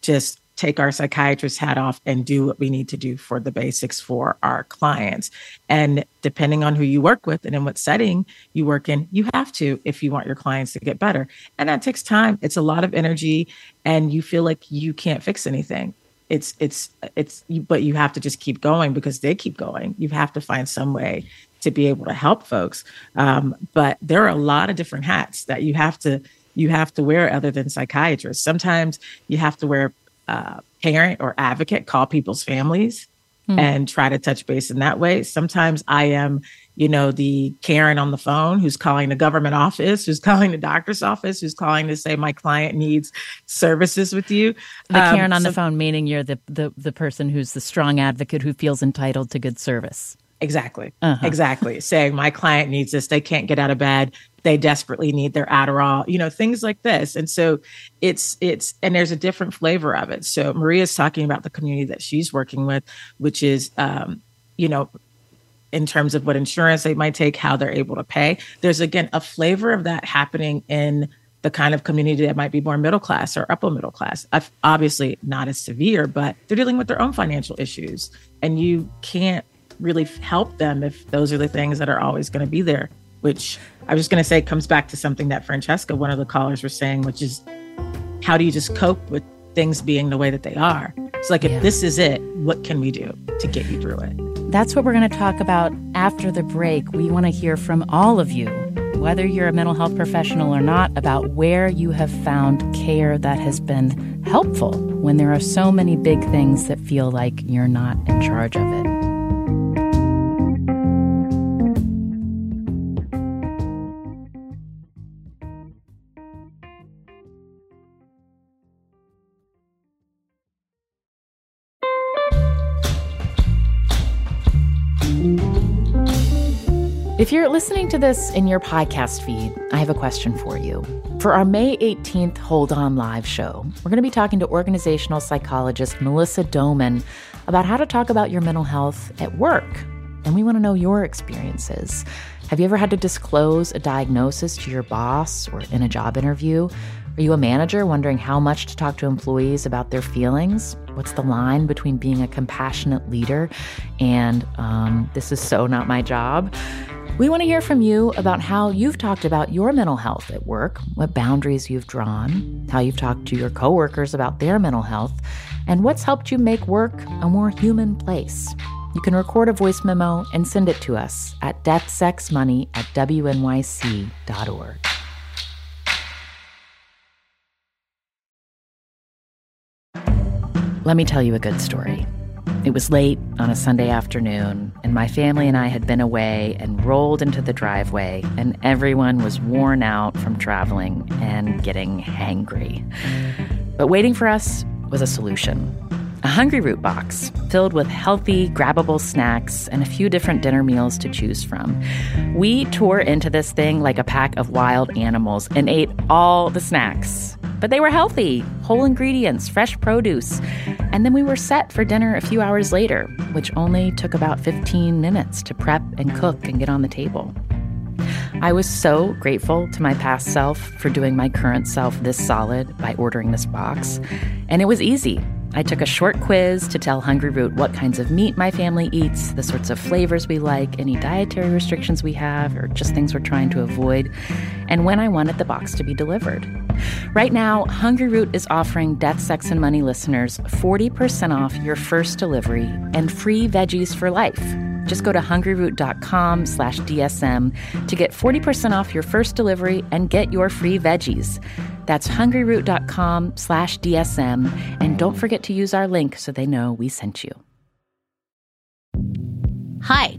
[0.00, 3.50] just take our psychiatrist hat off and do what we need to do for the
[3.50, 5.30] basics for our clients.
[5.68, 9.28] And depending on who you work with and in what setting you work in, you
[9.34, 11.26] have to if you want your clients to get better.
[11.58, 12.38] And that takes time.
[12.40, 13.48] It's a lot of energy
[13.84, 15.94] and you feel like you can't fix anything.
[16.30, 19.94] It's it's it's but you have to just keep going because they keep going.
[19.98, 21.26] You have to find some way
[21.60, 22.84] to be able to help folks.
[23.16, 26.22] Um, but there are a lot of different hats that you have to
[26.54, 28.42] you have to wear other than psychiatrists.
[28.42, 29.92] Sometimes you have to wear
[30.28, 33.06] uh, parent or advocate, call people's families
[33.46, 33.58] Hmm.
[33.58, 35.22] and try to touch base in that way.
[35.22, 36.40] Sometimes I am,
[36.76, 40.56] you know, the Karen on the phone who's calling the government office, who's calling the
[40.56, 43.12] doctor's office, who's calling to say my client needs
[43.44, 44.54] services with you.
[44.88, 48.00] The Um, Karen on the phone, meaning you're the, the the person who's the strong
[48.00, 50.16] advocate who feels entitled to good service.
[50.40, 50.92] Exactly.
[51.00, 51.26] Uh-huh.
[51.26, 51.80] Exactly.
[51.80, 55.46] Saying my client needs this, they can't get out of bed, they desperately need their
[55.46, 57.16] Adderall, you know, things like this.
[57.16, 57.60] And so
[58.00, 60.24] it's it's and there's a different flavor of it.
[60.24, 62.84] So Maria's talking about the community that she's working with,
[63.18, 64.20] which is um,
[64.56, 64.90] you know,
[65.72, 68.38] in terms of what insurance they might take, how they're able to pay.
[68.60, 71.08] There's again a flavor of that happening in
[71.42, 74.26] the kind of community that might be more middle class or upper middle class.
[74.32, 78.10] Ob- Obviously, not as severe, but they're dealing with their own financial issues,
[78.42, 79.44] and you can't
[79.80, 82.88] really help them if those are the things that are always going to be there.
[83.20, 83.58] Which
[83.88, 86.62] I was going to say comes back to something that Francesca, one of the callers,
[86.62, 87.42] was saying, which is
[88.22, 89.22] how do you just cope with
[89.54, 90.92] things being the way that they are?
[91.14, 91.50] It's like Yeah.
[91.52, 94.50] if this is it, what can we do to get you through it?
[94.52, 96.92] That's what we're going to talk about after the break.
[96.92, 98.48] We want to hear from all of you,
[98.96, 103.38] whether you're a mental health professional or not, about where you have found care that
[103.38, 107.96] has been helpful when there are so many big things that feel like you're not
[108.06, 109.03] in charge of it.
[127.24, 130.84] If you're listening to this in your podcast feed, I have a question for you.
[131.20, 135.20] For our May 18th Hold On Live show, we're going to be talking to organizational
[135.20, 137.02] psychologist Melissa Doman
[137.46, 139.64] about how to talk about your mental health at work.
[140.26, 142.04] And we want to know your experiences.
[142.48, 146.18] Have you ever had to disclose a diagnosis to your boss or in a job
[146.18, 146.68] interview?
[147.16, 150.76] Are you a manager wondering how much to talk to employees about their feelings?
[150.92, 153.48] What's the line between being a compassionate leader
[153.98, 156.54] and um, this is so not my job?
[157.16, 160.46] We want to hear from you about how you've talked about your mental health at
[160.46, 165.12] work, what boundaries you've drawn, how you've talked to your coworkers about their mental health,
[165.68, 168.52] and what's helped you make work a more human place.
[168.96, 174.10] You can record a voice memo and send it to us at deathsexmoney at wnyc.org.
[180.84, 182.06] Let me tell you a good story.
[182.64, 186.56] It was late on a Sunday afternoon, and my family and I had been away
[186.58, 192.82] and rolled into the driveway, and everyone was worn out from traveling and getting hangry.
[193.76, 195.78] But waiting for us was a solution
[196.24, 201.10] a Hungryroot box filled with healthy, grabbable snacks and a few different dinner meals to
[201.10, 201.78] choose from.
[202.34, 206.60] We tore into this thing like a pack of wild animals and ate all the
[206.60, 207.36] snacks.
[207.64, 210.38] But they were healthy, whole ingredients, fresh produce.
[210.92, 214.38] And then we were set for dinner a few hours later, which only took about
[214.38, 217.34] 15 minutes to prep and cook and get on the table.
[218.42, 222.76] I was so grateful to my past self for doing my current self this solid
[222.76, 223.98] by ordering this box.
[224.50, 225.24] And it was easy.
[225.56, 229.32] I took a short quiz to tell Hungryroot what kinds of meat my family eats,
[229.32, 233.20] the sorts of flavors we like, any dietary restrictions we have, or just things we're
[233.20, 234.12] trying to avoid,
[234.68, 236.44] and when I wanted the box to be delivered.
[237.14, 242.66] Right now, Hungryroot is offering Death, Sex, and Money listeners 40% off your first delivery
[242.92, 244.42] and free veggies for life.
[244.86, 247.54] Just go to hungryroot.com slash DSM
[247.86, 251.40] to get 40% off your first delivery and get your free veggies.
[251.86, 254.80] That's hungryroot.com slash DSM.
[254.80, 257.30] And don't forget to use our link so they know we sent you.
[259.84, 260.18] Hi,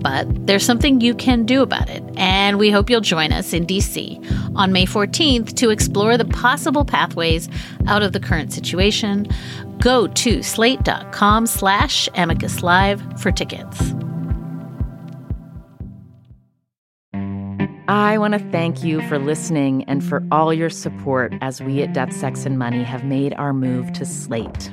[0.00, 3.66] But there's something you can do about it, and we hope you'll join us in
[3.66, 7.48] DC on May 14th to explore the possible pathways
[7.86, 9.26] out of the current situation.
[9.78, 13.94] Go to slate.com slash amicus live for tickets.
[17.90, 21.92] I want to thank you for listening and for all your support as we at
[21.92, 24.72] Death, Sex, and Money have made our move to Slate.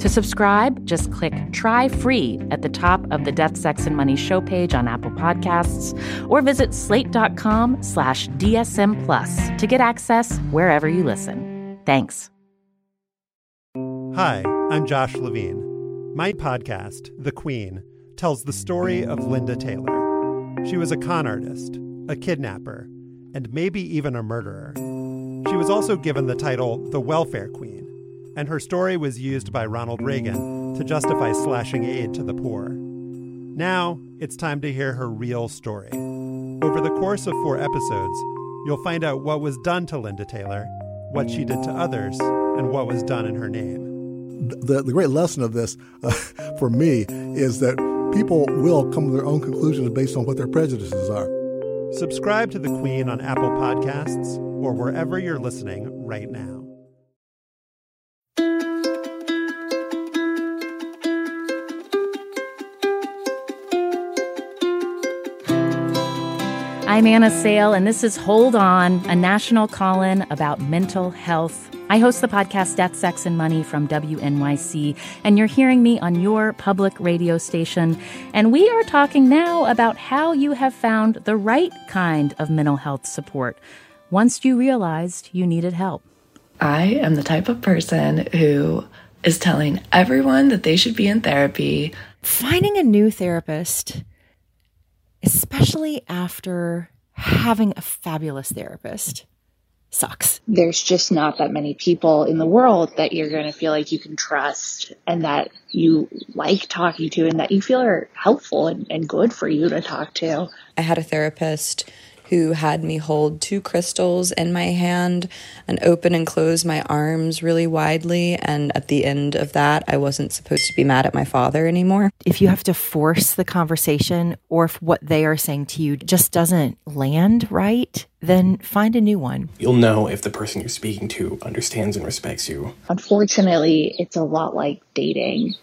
[0.00, 4.16] To subscribe, just click Try Free at the top of the Death, Sex, and Money
[4.16, 5.94] show page on Apple Podcasts,
[6.28, 11.78] or visit slate.com slash DSM Plus to get access wherever you listen.
[11.86, 12.30] Thanks.
[14.14, 16.14] Hi, I'm Josh Levin.
[16.14, 17.82] My podcast, The Queen,
[18.16, 20.64] tells the story of Linda Taylor.
[20.66, 21.78] She was a con artist,
[22.08, 22.86] a kidnapper,
[23.34, 24.72] and maybe even a murderer.
[24.76, 27.84] She was also given the title the Welfare Queen,
[28.36, 32.68] and her story was used by Ronald Reagan to justify slashing aid to the poor.
[32.70, 35.90] Now, it's time to hear her real story.
[35.92, 38.18] Over the course of four episodes,
[38.66, 40.64] you'll find out what was done to Linda Taylor,
[41.12, 43.84] what she did to others, and what was done in her name
[44.48, 46.10] the, the great lesson of this uh,
[46.58, 47.76] for me is that
[48.14, 51.28] people will come to their own conclusions based on what their prejudices are.
[51.92, 56.53] Subscribe to The Queen on Apple Podcasts or wherever you're listening right now.
[66.94, 71.68] I'm Anna Sale, and this is Hold On, a national call in about mental health
[71.90, 76.20] I host the podcast Death, Sex, and Money from WNYC, and you're hearing me on
[76.20, 78.00] your public radio station.
[78.32, 82.76] And we are talking now about how you have found the right kind of mental
[82.76, 83.58] health support
[84.10, 86.02] once you realized you needed help.
[86.60, 88.84] I am the type of person who
[89.24, 91.92] is telling everyone that they should be in therapy.
[92.22, 94.04] Finding a new therapist,
[95.24, 99.26] especially after having a fabulous therapist
[99.90, 100.40] sucks.
[100.48, 103.92] There's just not that many people in the world that you're going to feel like
[103.92, 108.66] you can trust and that you like talking to and that you feel are helpful
[108.66, 110.48] and, and good for you to talk to.
[110.76, 111.88] I had a therapist
[112.30, 115.28] who had me hold two crystals in my hand
[115.68, 118.36] and open and close my arms really widely.
[118.36, 121.66] And at the end of that, I wasn't supposed to be mad at my father
[121.66, 122.10] anymore.
[122.24, 125.96] If you have to force the conversation or if what they are saying to you
[125.96, 129.50] just doesn't land right, then find a new one.
[129.58, 132.74] You'll know if the person you're speaking to understands and respects you.
[132.88, 135.54] Unfortunately, it's a lot like dating.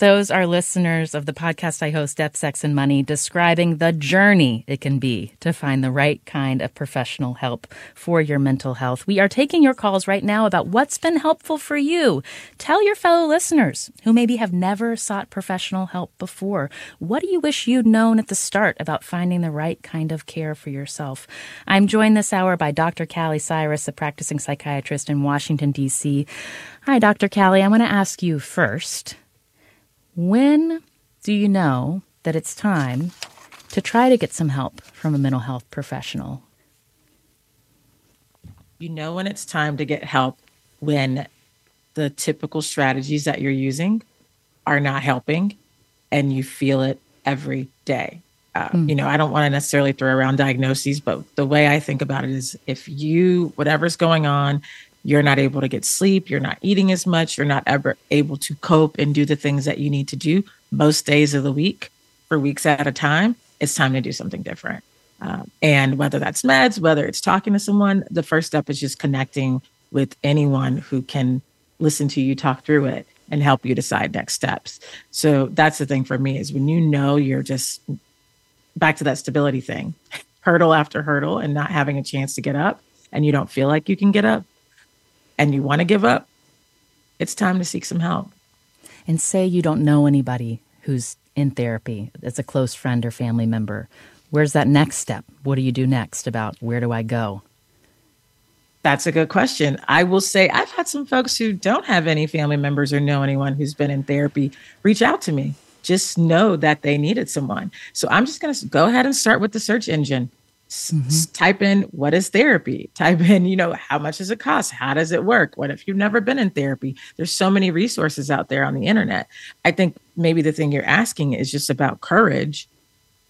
[0.00, 4.64] Those are listeners of the podcast I host, Death, Sex, and Money, describing the journey
[4.66, 9.06] it can be to find the right kind of professional help for your mental health.
[9.06, 12.20] We are taking your calls right now about what's been helpful for you.
[12.58, 16.68] Tell your fellow listeners who maybe have never sought professional help before.
[16.98, 20.26] What do you wish you'd known at the start about finding the right kind of
[20.26, 21.28] care for yourself?
[21.68, 23.06] I'm joined this hour by Dr.
[23.06, 26.26] Kali Cyrus, a practicing psychiatrist in Washington, D.C.
[26.86, 27.28] Hi, Dr.
[27.28, 27.62] Kali.
[27.62, 29.14] I want to ask you first.
[30.20, 30.82] When
[31.22, 33.12] do you know that it's time
[33.70, 36.42] to try to get some help from a mental health professional?
[38.78, 40.36] You know when it's time to get help
[40.80, 41.26] when
[41.94, 44.02] the typical strategies that you're using
[44.66, 45.56] are not helping
[46.12, 48.20] and you feel it every day.
[48.54, 48.90] Uh, mm.
[48.90, 52.02] You know, I don't want to necessarily throw around diagnoses, but the way I think
[52.02, 54.60] about it is if you, whatever's going on,
[55.04, 58.36] you're not able to get sleep, you're not eating as much, you're not ever able
[58.36, 61.52] to cope and do the things that you need to do most days of the
[61.52, 61.90] week
[62.28, 64.84] for weeks at a time, it's time to do something different.
[65.20, 68.98] Um, and whether that's meds, whether it's talking to someone, the first step is just
[68.98, 71.42] connecting with anyone who can
[71.78, 74.80] listen to you talk through it and help you decide next steps.
[75.10, 77.82] So that's the thing for me is when you know you're just
[78.76, 79.94] back to that stability thing,
[80.40, 82.80] hurdle after hurdle and not having a chance to get up
[83.12, 84.44] and you don't feel like you can get up
[85.40, 86.28] and you want to give up,
[87.18, 88.30] it's time to seek some help.
[89.08, 93.46] And say you don't know anybody who's in therapy that's a close friend or family
[93.46, 93.88] member.
[94.28, 95.24] Where's that next step?
[95.42, 97.40] What do you do next about where do I go?
[98.82, 99.78] That's a good question.
[99.88, 103.22] I will say I've had some folks who don't have any family members or know
[103.22, 105.54] anyone who's been in therapy reach out to me.
[105.82, 107.72] Just know that they needed someone.
[107.94, 110.30] So I'm just going to go ahead and start with the search engine.
[110.70, 111.32] Mm-hmm.
[111.32, 112.90] Type in what is therapy?
[112.94, 114.70] Type in, you know, how much does it cost?
[114.70, 115.56] How does it work?
[115.56, 116.96] What if you've never been in therapy?
[117.16, 119.28] There's so many resources out there on the internet.
[119.64, 122.68] I think maybe the thing you're asking is just about courage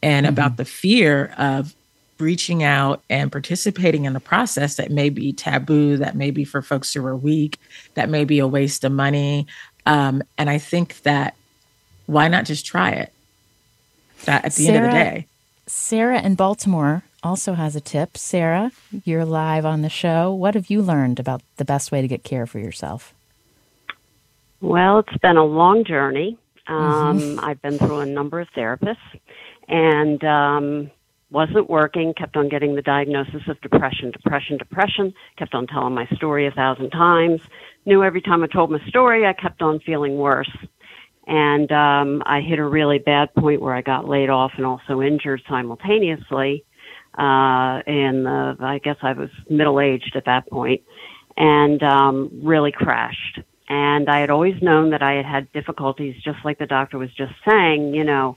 [0.03, 0.35] and mm-hmm.
[0.35, 1.75] about the fear of
[2.19, 6.61] reaching out and participating in the process that may be taboo, that may be for
[6.61, 7.59] folks who are weak,
[7.95, 9.47] that may be a waste of money.
[9.87, 11.35] Um, and I think that
[12.05, 13.15] why not just try it?
[14.27, 15.27] That at the Sarah, end of the day.
[15.67, 18.17] Sarah in Baltimore also has a tip.
[18.17, 18.73] Sarah,
[19.05, 20.33] you're live on the show.
[20.33, 23.15] What have you learned about the best way to get care for yourself?
[24.61, 26.39] Well, it's been a long journey.
[26.67, 27.45] Um, mm-hmm.
[27.45, 28.99] I've been through a number of therapists,
[29.69, 30.91] and um,
[31.31, 36.07] wasn't working, kept on getting the diagnosis of depression, depression, depression, kept on telling my
[36.17, 37.41] story a thousand times.
[37.87, 40.51] Knew every time I told my story, I kept on feeling worse.
[41.27, 45.01] And um, I hit a really bad point where I got laid off and also
[45.01, 46.65] injured simultaneously.
[47.17, 50.83] Uh, and uh, I guess I was middle aged at that point
[51.37, 53.41] and um, really crashed.
[53.69, 57.13] And I had always known that I had had difficulties, just like the doctor was
[57.15, 58.37] just saying, you know,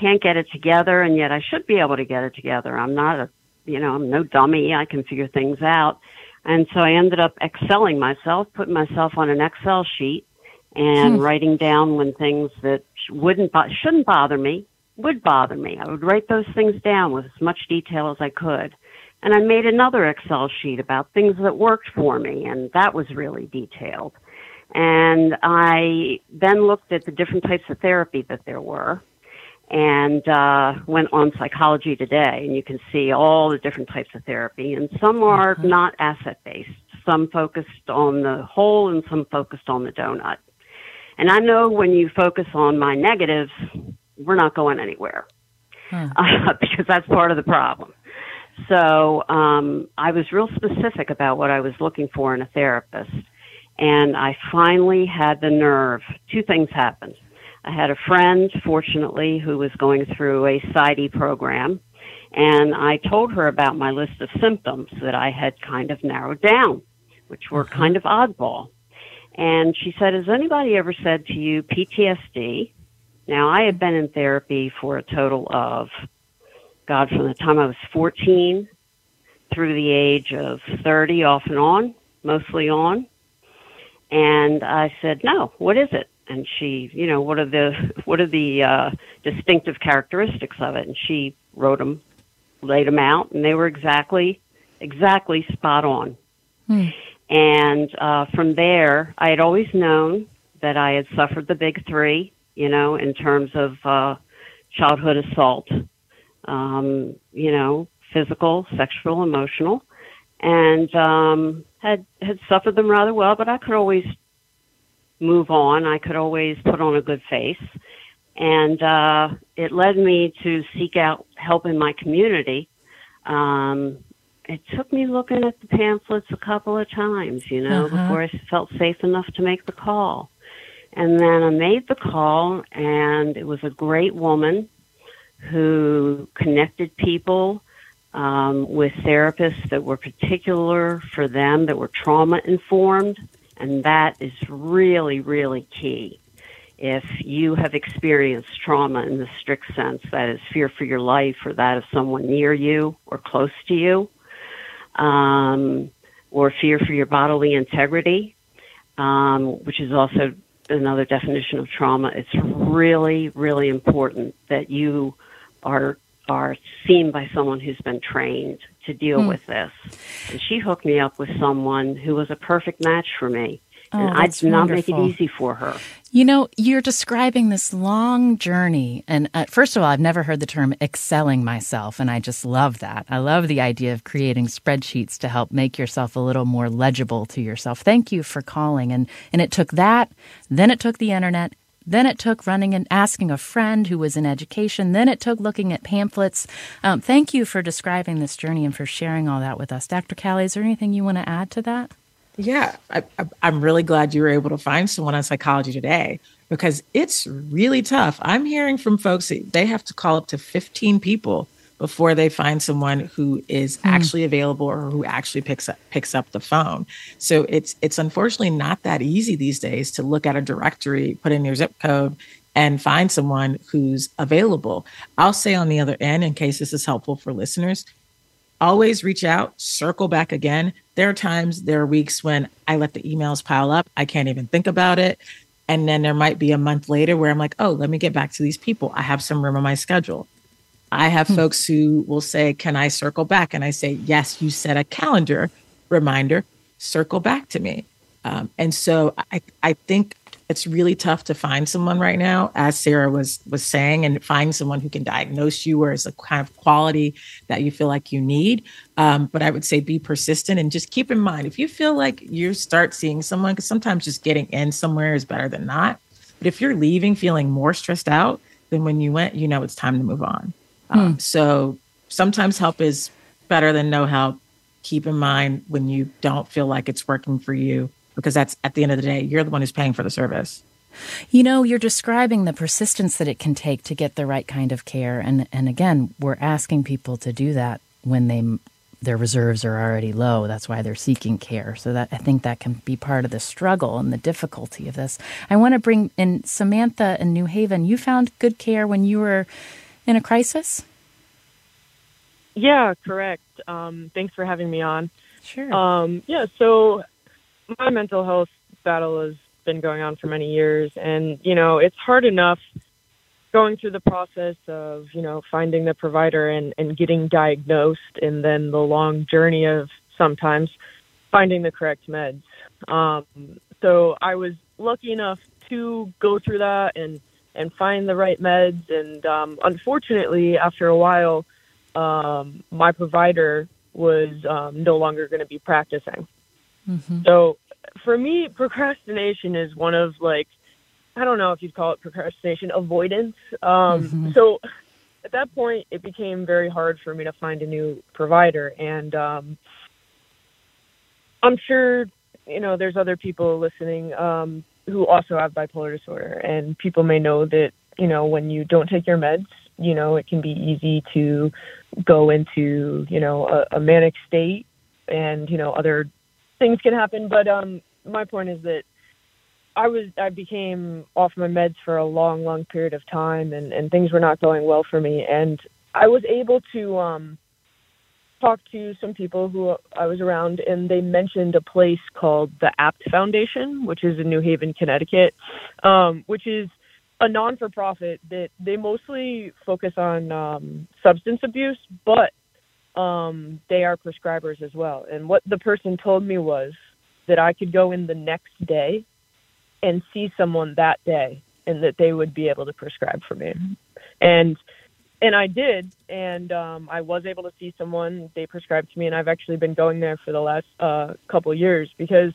[0.00, 2.78] can't get it together, and yet I should be able to get it together.
[2.78, 3.30] I'm not a,
[3.64, 4.74] you know, I'm no dummy.
[4.74, 5.98] I can figure things out.
[6.44, 10.26] And so I ended up excelling myself, putting myself on an Excel sheet
[10.76, 11.20] and hmm.
[11.20, 14.66] writing down when things that wouldn't, bo- shouldn't bother me
[14.98, 15.78] would bother me.
[15.80, 18.74] I would write those things down with as much detail as I could.
[19.22, 23.06] And I made another Excel sheet about things that worked for me, and that was
[23.10, 24.12] really detailed.
[24.74, 29.02] And I then looked at the different types of therapy that there were
[29.70, 34.24] and uh, went on Psychology Today, and you can see all the different types of
[34.24, 34.74] therapy.
[34.74, 35.68] And some are mm-hmm.
[35.68, 36.70] not asset based,
[37.08, 40.36] some focused on the whole, and some focused on the donut.
[41.18, 43.50] And I know when you focus on my negatives,
[44.18, 45.26] we're not going anywhere
[45.92, 47.92] uh, because that's part of the problem.
[48.68, 53.10] So um, I was real specific about what I was looking for in a therapist.
[53.78, 56.00] And I finally had the nerve.
[56.32, 57.14] Two things happened.
[57.64, 61.80] I had a friend, fortunately, who was going through a PsyD program,
[62.32, 66.40] and I told her about my list of symptoms that I had kind of narrowed
[66.40, 66.82] down,
[67.28, 67.78] which were mm-hmm.
[67.78, 68.68] kind of oddball.
[69.34, 72.72] And she said, Has anybody ever said to you PTSD?
[73.28, 75.88] Now, I had been in therapy for a total of,
[76.86, 78.68] God, from the time I was 14
[79.54, 83.06] through the age of 30, off and on, mostly on.
[84.10, 86.08] And I said, No, what is it?
[86.28, 87.72] and she, you know, what are the
[88.04, 88.90] what are the uh,
[89.24, 90.86] distinctive characteristics of it?
[90.86, 92.02] And she wrote them,
[92.62, 94.40] laid them out, and they were exactly
[94.80, 96.16] exactly spot on.
[96.66, 96.88] Hmm.
[97.30, 100.28] And uh, from there, I had always known
[100.62, 104.16] that I had suffered the big three, you know, in terms of uh,
[104.76, 105.68] childhood assault,
[106.48, 109.84] um, you know, physical, sexual, emotional,
[110.40, 113.36] and um, had had suffered them rather well.
[113.36, 114.04] But I could always
[115.20, 115.86] move on.
[115.86, 117.56] I could always put on a good face.
[118.34, 122.68] And uh, it led me to seek out help in my community.
[123.24, 123.98] Um,
[124.46, 127.96] it took me looking at the pamphlets a couple of times, you know, uh-huh.
[127.96, 130.30] before I felt safe enough to make the call.
[130.92, 134.68] And then I made the call, and it was a great woman
[135.38, 137.62] who connected people
[138.14, 143.18] um, with therapists that were particular for them, that were trauma informed.
[143.56, 146.20] And that is really, really key.
[146.78, 151.36] If you have experienced trauma in the strict sense, that is fear for your life
[151.44, 154.08] or that of someone near you or close to you,
[154.94, 155.90] um,
[156.30, 158.36] or fear for your bodily integrity,
[158.96, 160.34] um, which is also
[160.68, 165.14] another definition of trauma, it's really, really important that you
[165.62, 165.98] are
[166.28, 166.56] are
[166.86, 169.28] seen by someone who's been trained to deal hmm.
[169.28, 169.72] with this.
[170.30, 173.62] And she hooked me up with someone who was a perfect match for me.
[173.92, 175.78] Oh, and I did not make it easy for her.
[176.10, 179.04] You know, you're describing this long journey.
[179.06, 182.00] And uh, first of all, I've never heard the term excelling myself.
[182.00, 183.06] And I just love that.
[183.10, 187.26] I love the idea of creating spreadsheets to help make yourself a little more legible
[187.26, 187.80] to yourself.
[187.80, 188.90] Thank you for calling.
[188.92, 190.10] And, and it took that,
[190.50, 191.54] then it took the internet.
[191.86, 194.92] Then it took running and asking a friend who was in education.
[194.92, 196.46] Then it took looking at pamphlets.
[196.82, 199.86] Um, thank you for describing this journey and for sharing all that with us.
[199.86, 200.14] Dr.
[200.14, 201.90] Kali, is there anything you want to add to that?
[202.38, 203.02] Yeah, I,
[203.42, 207.82] I'm really glad you were able to find someone on Psychology Today because it's really
[207.82, 208.18] tough.
[208.22, 212.28] I'm hearing from folks that they have to call up to 15 people before they
[212.28, 213.88] find someone who is hmm.
[213.88, 216.86] actually available or who actually picks up picks up the phone.
[217.18, 221.32] So it's it's unfortunately not that easy these days to look at a directory, put
[221.32, 222.16] in your zip code
[222.54, 224.86] and find someone who's available.
[225.16, 227.84] I'll say on the other end in case this is helpful for listeners,
[228.60, 230.72] always reach out, circle back again.
[230.94, 233.88] There are times, there are weeks when I let the emails pile up.
[233.96, 235.18] I can't even think about it.
[235.68, 238.12] And then there might be a month later where I'm like, oh, let me get
[238.12, 238.90] back to these people.
[238.94, 240.26] I have some room on my schedule.
[240.90, 243.52] I have folks who will say, Can I circle back?
[243.52, 245.50] And I say, Yes, you set a calendar
[245.88, 246.44] reminder,
[246.78, 247.84] circle back to me.
[248.24, 250.16] Um, and so I, I think
[250.48, 254.54] it's really tough to find someone right now, as Sarah was was saying, and find
[254.54, 257.14] someone who can diagnose you or is a kind of quality
[257.48, 258.64] that you feel like you need.
[258.96, 261.94] Um, but I would say be persistent and just keep in mind if you feel
[261.94, 266.00] like you start seeing someone, because sometimes just getting in somewhere is better than not.
[266.38, 268.40] But if you're leaving feeling more stressed out
[268.70, 270.52] than when you went, you know it's time to move on.
[270.90, 271.76] Um, so
[272.08, 273.10] sometimes help is
[273.48, 274.40] better than no help.
[274.82, 278.74] Keep in mind when you don't feel like it's working for you, because that's at
[278.74, 280.64] the end of the day, you're the one who's paying for the service.
[281.30, 284.72] You know, you're describing the persistence that it can take to get the right kind
[284.72, 288.42] of care, and and again, we're asking people to do that when they
[289.00, 290.48] their reserves are already low.
[290.48, 291.76] That's why they're seeking care.
[291.76, 294.96] So that I think that can be part of the struggle and the difficulty of
[294.96, 295.16] this.
[295.48, 297.84] I want to bring in Samantha in New Haven.
[297.84, 299.46] You found good care when you were
[300.08, 300.82] in a crisis.
[302.56, 303.44] Yeah, correct.
[303.68, 305.10] Um, thanks for having me on.
[305.44, 305.72] Sure.
[305.72, 307.04] Um, yeah, so
[307.78, 308.48] my mental health
[308.84, 312.58] battle has been going on for many years, and you know it's hard enough
[313.52, 318.44] going through the process of you know finding the provider and and getting diagnosed, and
[318.44, 320.70] then the long journey of sometimes
[321.30, 322.42] finding the correct meds.
[322.88, 323.26] Um,
[323.82, 325.38] so I was lucky enough
[325.68, 327.20] to go through that and
[327.54, 331.44] and find the right meds, and um, unfortunately, after a while
[331.94, 336.28] um, my provider was um, no longer going to be practicing.
[336.88, 337.20] Mm-hmm.
[337.26, 337.58] So
[338.04, 340.46] for me, procrastination is one of like,
[341.16, 343.34] I don't know if you'd call it procrastination, avoidance.
[343.62, 344.34] Um, Mhm.
[344.34, 344.58] So
[345.24, 348.68] at that point, it became very hard for me to find a new provider.
[348.78, 349.58] And um,
[351.42, 352.06] I'm sure,
[352.46, 356.34] you know, there's other people listening um, who also have bipolar disorder.
[356.44, 360.16] And people may know that, you know, when you don't take your meds, you know,
[360.16, 361.50] it can be easy to
[362.04, 364.66] go into, you know, a, a manic state
[365.08, 366.08] and, you know, other
[366.58, 367.28] things can happen.
[367.28, 368.82] But um, my point is that
[369.76, 373.72] I was I became off my meds for a long, long period of time, and
[373.72, 375.24] and things were not going well for me.
[375.28, 375.60] And
[375.94, 377.38] I was able to um,
[378.40, 382.72] talk to some people who I was around, and they mentioned a place called the
[382.78, 385.34] Apt Foundation, which is in New Haven, Connecticut,
[385.82, 386.68] um, which is
[387.20, 392.32] a non for profit that they mostly focus on um, substance abuse, but
[392.96, 395.06] um, they are prescribers as well.
[395.10, 396.72] And what the person told me was
[397.26, 399.04] that I could go in the next day
[399.82, 403.54] and see someone that day and that they would be able to prescribe for me.
[404.20, 404.56] And
[405.20, 409.06] and I did and um I was able to see someone they prescribed to me
[409.06, 412.32] and I've actually been going there for the last uh couple years because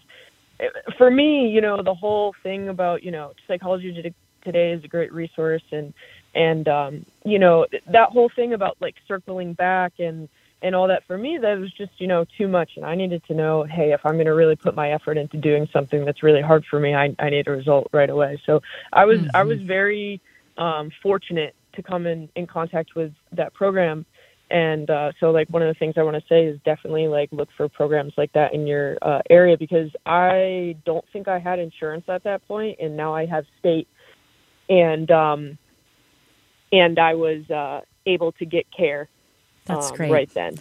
[0.59, 4.87] eh, for me, you know, the whole thing about, you know, psychology today is a
[4.87, 5.93] great resource and
[6.35, 10.29] and um you know, that whole thing about like circling back and
[10.63, 12.71] and all that for me that was just you know too much.
[12.77, 15.37] And i needed to know hey if i'm going to really put my effort into
[15.37, 18.41] doing something that's really hard for me i, I need a result right away.
[18.45, 18.61] So
[18.91, 20.21] i was i was very
[20.57, 24.05] um, fortunate to come in in contact with that program.
[24.51, 27.29] And uh, so like one of the things i want to say is definitely like
[27.31, 31.59] look for programs like that in your uh, area because i don't think i had
[31.59, 33.87] insurance at that point and now i have state.
[34.69, 35.57] And um
[36.71, 39.09] and i was uh able to get care
[39.65, 40.11] That's um, great.
[40.11, 40.57] right then.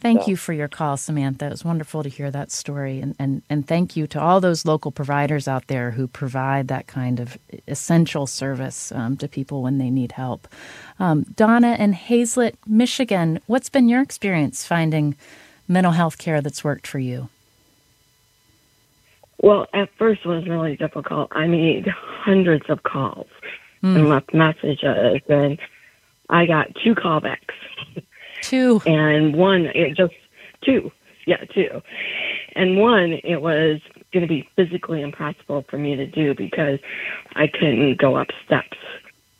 [0.00, 1.46] Thank So- you for your call, Samantha.
[1.46, 3.00] It was wonderful to hear that story.
[3.00, 6.88] And, and, and thank you to all those local providers out there who provide that
[6.88, 7.38] kind of
[7.68, 10.48] essential service um, to people when they need help.
[10.98, 15.14] Um, Donna in Haslett, Michigan, what's been your experience finding
[15.68, 17.28] mental health care that's worked for you?
[19.38, 21.28] Well, at first it was really difficult.
[21.32, 23.28] I made hundreds of calls
[23.80, 23.96] Hmm.
[23.96, 25.58] and left messages, and
[26.28, 27.54] I got two callbacks.
[28.42, 28.82] Two.
[28.86, 30.14] And one, it just
[30.64, 30.90] two.
[31.26, 31.80] Yeah, two.
[32.54, 33.80] And one, it was
[34.12, 36.78] going to be physically impossible for me to do because
[37.34, 38.76] I couldn't go up steps.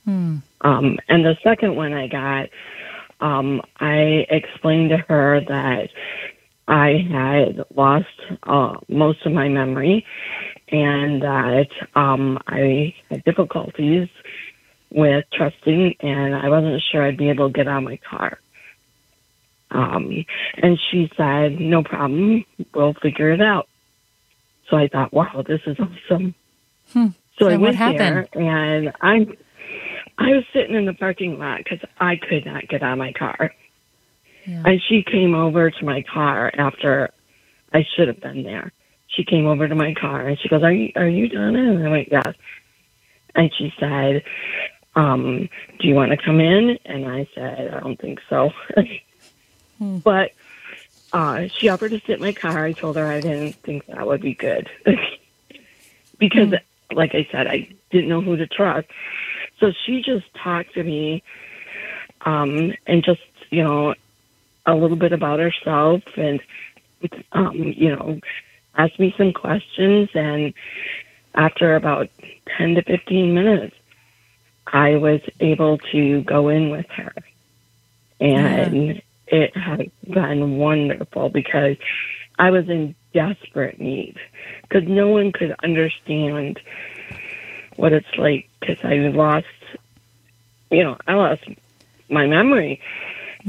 [0.05, 0.39] Hmm.
[0.63, 2.49] Um, and the second one I got,
[3.21, 5.89] um, I explained to her that
[6.69, 8.07] I had lost
[8.45, 10.07] uh, most of my memory
[10.71, 14.09] and that um, I had difficulties
[14.91, 18.39] with trusting and I wasn't sure I'd be able to get out of my car.
[19.73, 20.25] Um,
[20.57, 22.45] and she said, no problem,
[22.75, 23.69] we'll figure it out.
[24.69, 26.35] So I thought, wow, this is awesome.
[26.93, 27.07] Hmm.
[27.39, 27.99] So I And went happened?
[27.99, 29.27] there and I,
[30.19, 33.13] I was sitting in the parking lot because I could not get out of my
[33.13, 33.53] car.
[34.65, 37.11] And she came over to my car after
[37.73, 38.73] I should have been there.
[39.09, 41.87] She came over to my car and she goes, "Are you are you Donna?" And
[41.87, 42.35] I went, "Yes."
[43.35, 44.25] And she said,
[44.97, 45.49] um,
[45.79, 48.51] "Do you want to come in?" And I said, "I don't think so."
[49.83, 50.33] But
[51.13, 52.65] uh, she offered to sit in my car.
[52.65, 54.69] I told her I didn't think that would be good.
[56.19, 56.55] Because,
[56.93, 58.87] like I said, I didn't know who to trust.
[59.59, 61.25] So she just talked to me
[62.21, 63.97] um, and just you know
[64.65, 66.41] a little bit about herself and
[67.33, 68.21] um, you know
[68.77, 70.11] asked me some questions.
[70.15, 70.55] And
[71.35, 72.09] after about
[72.57, 73.75] 10 to 15 minutes
[74.67, 77.15] i was able to go in with her.
[78.21, 81.77] And it has been wonderful because
[82.39, 84.17] i was in desperate need
[84.63, 86.59] because no one could understand
[87.77, 89.47] what it's like because i lost
[90.71, 91.43] you know i lost
[92.09, 92.81] my memory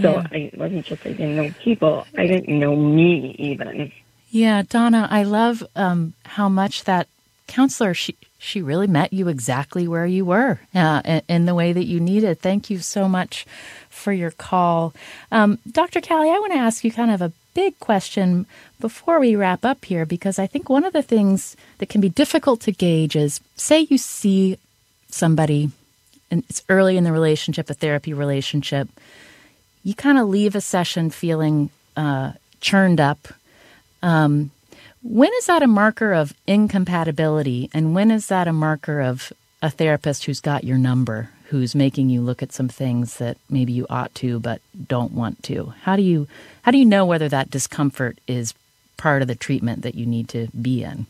[0.01, 0.28] so Yeah.
[0.32, 2.07] I it wasn't just I didn't know people.
[2.17, 3.91] I didn't know me even.
[4.32, 7.07] Yeah, Donna, I love um, how much that
[7.45, 11.85] counselor she she really met you exactly where you were uh, in, the way that
[11.85, 12.39] you needed.
[12.39, 13.45] Thank you so much
[13.89, 14.93] for your call,
[15.31, 16.01] um, Dr.
[16.01, 16.29] Kali.
[16.29, 18.45] I want to ask you kind of a big question
[18.79, 22.09] before we wrap up here because I think one of the things that can be
[22.09, 24.57] difficult to gauge is say you see
[25.09, 25.71] somebody
[26.31, 28.89] and it's early in the relationship, a therapy relationship
[29.83, 32.31] you kind of leave a session feeling uh,
[32.61, 33.27] churned up.
[34.01, 34.51] Um,
[35.03, 39.31] when is that a marker of incompatibility, and when is that a marker of
[39.61, 43.73] a therapist who's got your number, who's making you look at some things that maybe
[43.73, 45.73] you ought to but don't want to?
[45.83, 46.27] How do you
[46.63, 48.53] how do you know whether that discomfort is
[48.97, 51.05] part of the treatment that you need to be in?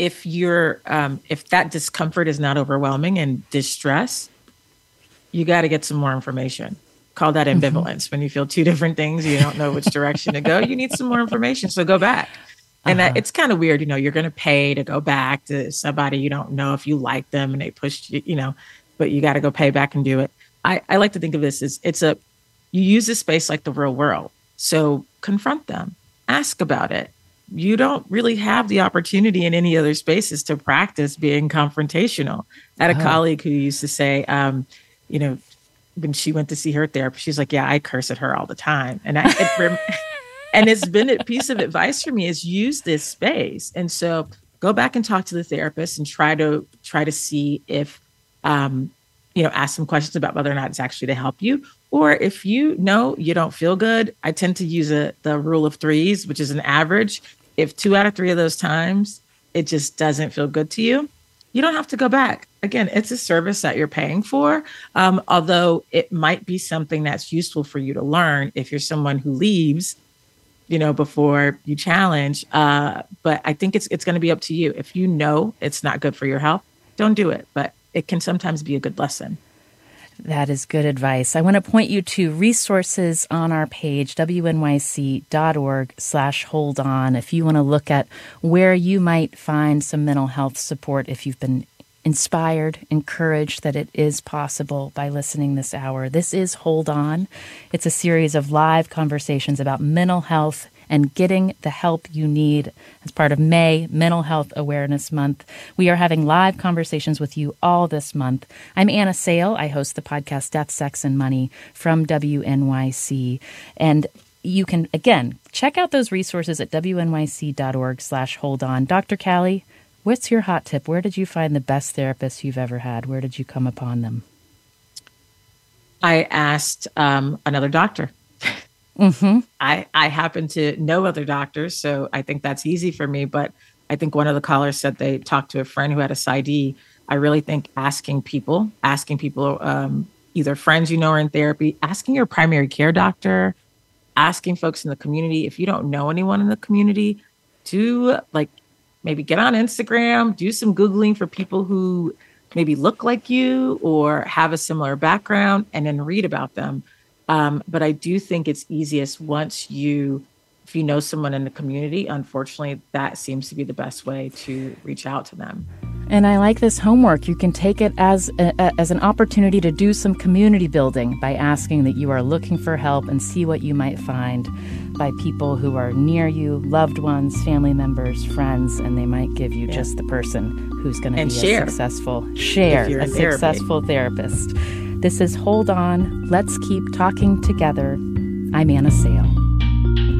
[0.00, 4.30] if you're um, if that discomfort is not overwhelming and distress
[5.30, 6.74] you got to get some more information.
[7.14, 8.10] Call that ambivalence.
[8.10, 10.92] When you feel two different things you don't know which direction to go you need
[10.92, 11.68] some more information.
[11.68, 12.30] So go back
[12.86, 15.44] and that, it's kind of weird you know you're going to pay to go back
[15.46, 18.54] to somebody you don't know if you like them and they pushed you you know
[18.98, 20.30] but you got to go pay back and do it.
[20.62, 22.18] I, I like to think of this as it's a
[22.72, 24.30] you use this space like the real world.
[24.56, 25.96] So confront them
[26.28, 27.10] ask about it.
[27.52, 32.44] You don't really have the opportunity in any other spaces to practice being confrontational.
[32.78, 33.08] I had a Uh-huh.
[33.10, 34.66] colleague who used to say, um,
[35.08, 35.38] you know,
[35.96, 38.46] when she went to see her therapist, she's like, "Yeah, I curse at her all
[38.46, 39.48] the time," and I, it
[40.52, 44.28] and it's been a piece of advice for me is use this space, and so
[44.60, 48.00] go back and talk to the therapist and try to try to see if,
[48.44, 48.90] um,
[49.34, 52.12] you know, ask some questions about whether or not it's actually to help you, or
[52.12, 54.14] if you know you don't feel good.
[54.22, 57.22] I tend to use a the rule of threes, which is an average.
[57.56, 59.20] If two out of three of those times
[59.54, 61.08] it just doesn't feel good to you,
[61.52, 62.46] you don't have to go back.
[62.62, 64.62] Again, it's a service that you're paying for.
[64.94, 69.18] Um, although it might be something that's useful for you to learn if you're someone
[69.18, 69.96] who leaves,
[70.70, 72.46] you know, before you challenge.
[72.52, 74.72] Uh, but I think it's it's going to be up to you.
[74.76, 76.62] If you know it's not good for your health,
[76.96, 77.46] don't do it.
[77.52, 79.36] But it can sometimes be a good lesson.
[80.20, 81.34] That is good advice.
[81.34, 87.32] I want to point you to resources on our page, wnyc.org slash hold on, if
[87.32, 88.06] you want to look at
[88.42, 91.66] where you might find some mental health support if you've been
[92.04, 96.08] inspired, encouraged that it is possible by listening this hour.
[96.08, 97.28] This is Hold On.
[97.72, 102.72] It's a series of live conversations about mental health and getting the help you need
[103.04, 105.44] as part of May Mental Health Awareness Month.
[105.76, 108.52] We are having live conversations with you all this month.
[108.74, 109.54] I'm Anna Sale.
[109.56, 113.38] I host the podcast Death, Sex, and Money from WNYC.
[113.76, 114.08] And
[114.42, 118.84] you can, again, check out those resources at wnyc.org slash hold on.
[118.84, 119.16] Dr.
[119.16, 119.64] Kali,
[120.02, 120.88] what's your hot tip?
[120.88, 123.06] Where did you find the best therapists you've ever had?
[123.06, 124.22] Where did you come upon them?
[126.02, 128.10] I asked um, another doctor.
[128.98, 129.40] Mm-hmm.
[129.60, 133.24] I I happen to know other doctors, so I think that's easy for me.
[133.24, 133.52] But
[133.88, 136.14] I think one of the callers said they talked to a friend who had a
[136.14, 136.74] PsyD.
[137.08, 141.76] I really think asking people, asking people, um, either friends you know are in therapy,
[141.82, 143.54] asking your primary care doctor,
[144.16, 145.46] asking folks in the community.
[145.46, 147.22] If you don't know anyone in the community,
[147.64, 148.48] do like
[149.02, 152.14] maybe get on Instagram, do some Googling for people who
[152.54, 156.82] maybe look like you or have a similar background, and then read about them.
[157.28, 160.24] Um, but I do think it's easiest once you
[160.70, 164.28] if you know someone in the community, unfortunately, that seems to be the best way
[164.28, 165.66] to reach out to them.
[166.08, 167.26] And I like this homework.
[167.26, 171.34] You can take it as a, as an opportunity to do some community building by
[171.34, 174.48] asking that you are looking for help and see what you might find
[175.00, 179.50] by people who are near you, loved ones, family members, friends, and they might give
[179.50, 179.72] you yeah.
[179.72, 181.64] just the person who's going to be share.
[181.64, 184.50] a successful share a successful therapist.
[185.00, 187.94] This is Hold On, Let's Keep Talking Together.
[188.52, 190.19] I'm Anna Sale.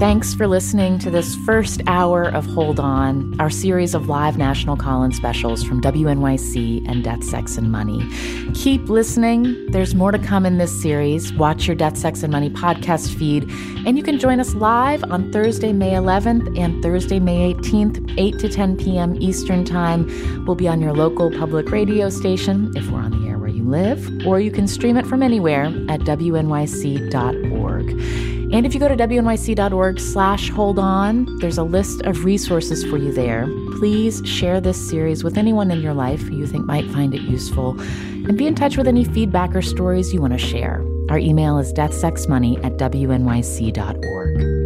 [0.00, 4.78] Thanks for listening to this first hour of Hold On, our series of live national
[4.78, 8.02] call in specials from WNYC and Death, Sex, and Money.
[8.54, 9.70] Keep listening.
[9.72, 11.34] There's more to come in this series.
[11.34, 13.44] Watch your Death, Sex, and Money podcast feed.
[13.86, 18.38] And you can join us live on Thursday, May 11th and Thursday, May 18th, 8
[18.38, 19.20] to 10 p.m.
[19.20, 20.46] Eastern Time.
[20.46, 23.64] We'll be on your local public radio station if we're on the air where you
[23.64, 27.10] live, or you can stream it from anywhere at WNYC.org.
[28.52, 32.96] And if you go to wnyc.org slash hold on, there's a list of resources for
[32.96, 33.46] you there.
[33.78, 37.22] Please share this series with anyone in your life who you think might find it
[37.22, 37.80] useful.
[37.80, 40.84] And be in touch with any feedback or stories you want to share.
[41.10, 44.60] Our email is deathsexmoney at wnyc.org.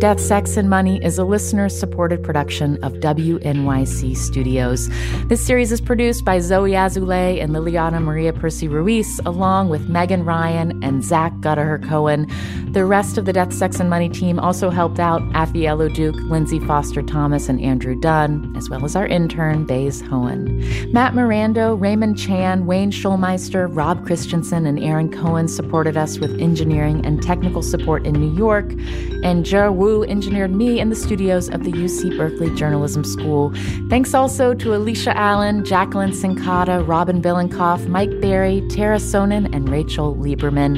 [0.00, 4.88] Death, Sex, and Money is a listener supported production of WNYC Studios.
[5.26, 10.24] This series is produced by Zoe Azulay and Liliana Maria Percy Ruiz, along with Megan
[10.24, 12.26] Ryan and Zach Gottehrer Cohen.
[12.72, 16.58] The rest of the Death, Sex, and Money team also helped out Afi Yellow-Duke, Lindsay
[16.60, 20.92] Foster Thomas, and Andrew Dunn, as well as our intern, Bays Hohen.
[20.92, 27.04] Matt Mirando, Raymond Chan, Wayne Shulmister, Rob Christensen, and Aaron Cohen supported us with engineering
[27.04, 28.72] and technical support in New York,
[29.22, 33.52] and Joe Wu engineered me in the studios of the UC Berkeley Journalism School.
[33.88, 40.14] Thanks also to Alicia Allen, Jacqueline Sincata, Robin Billenkoff, Mike Barry, Tara Sonnen, and Rachel
[40.16, 40.77] Lieberman.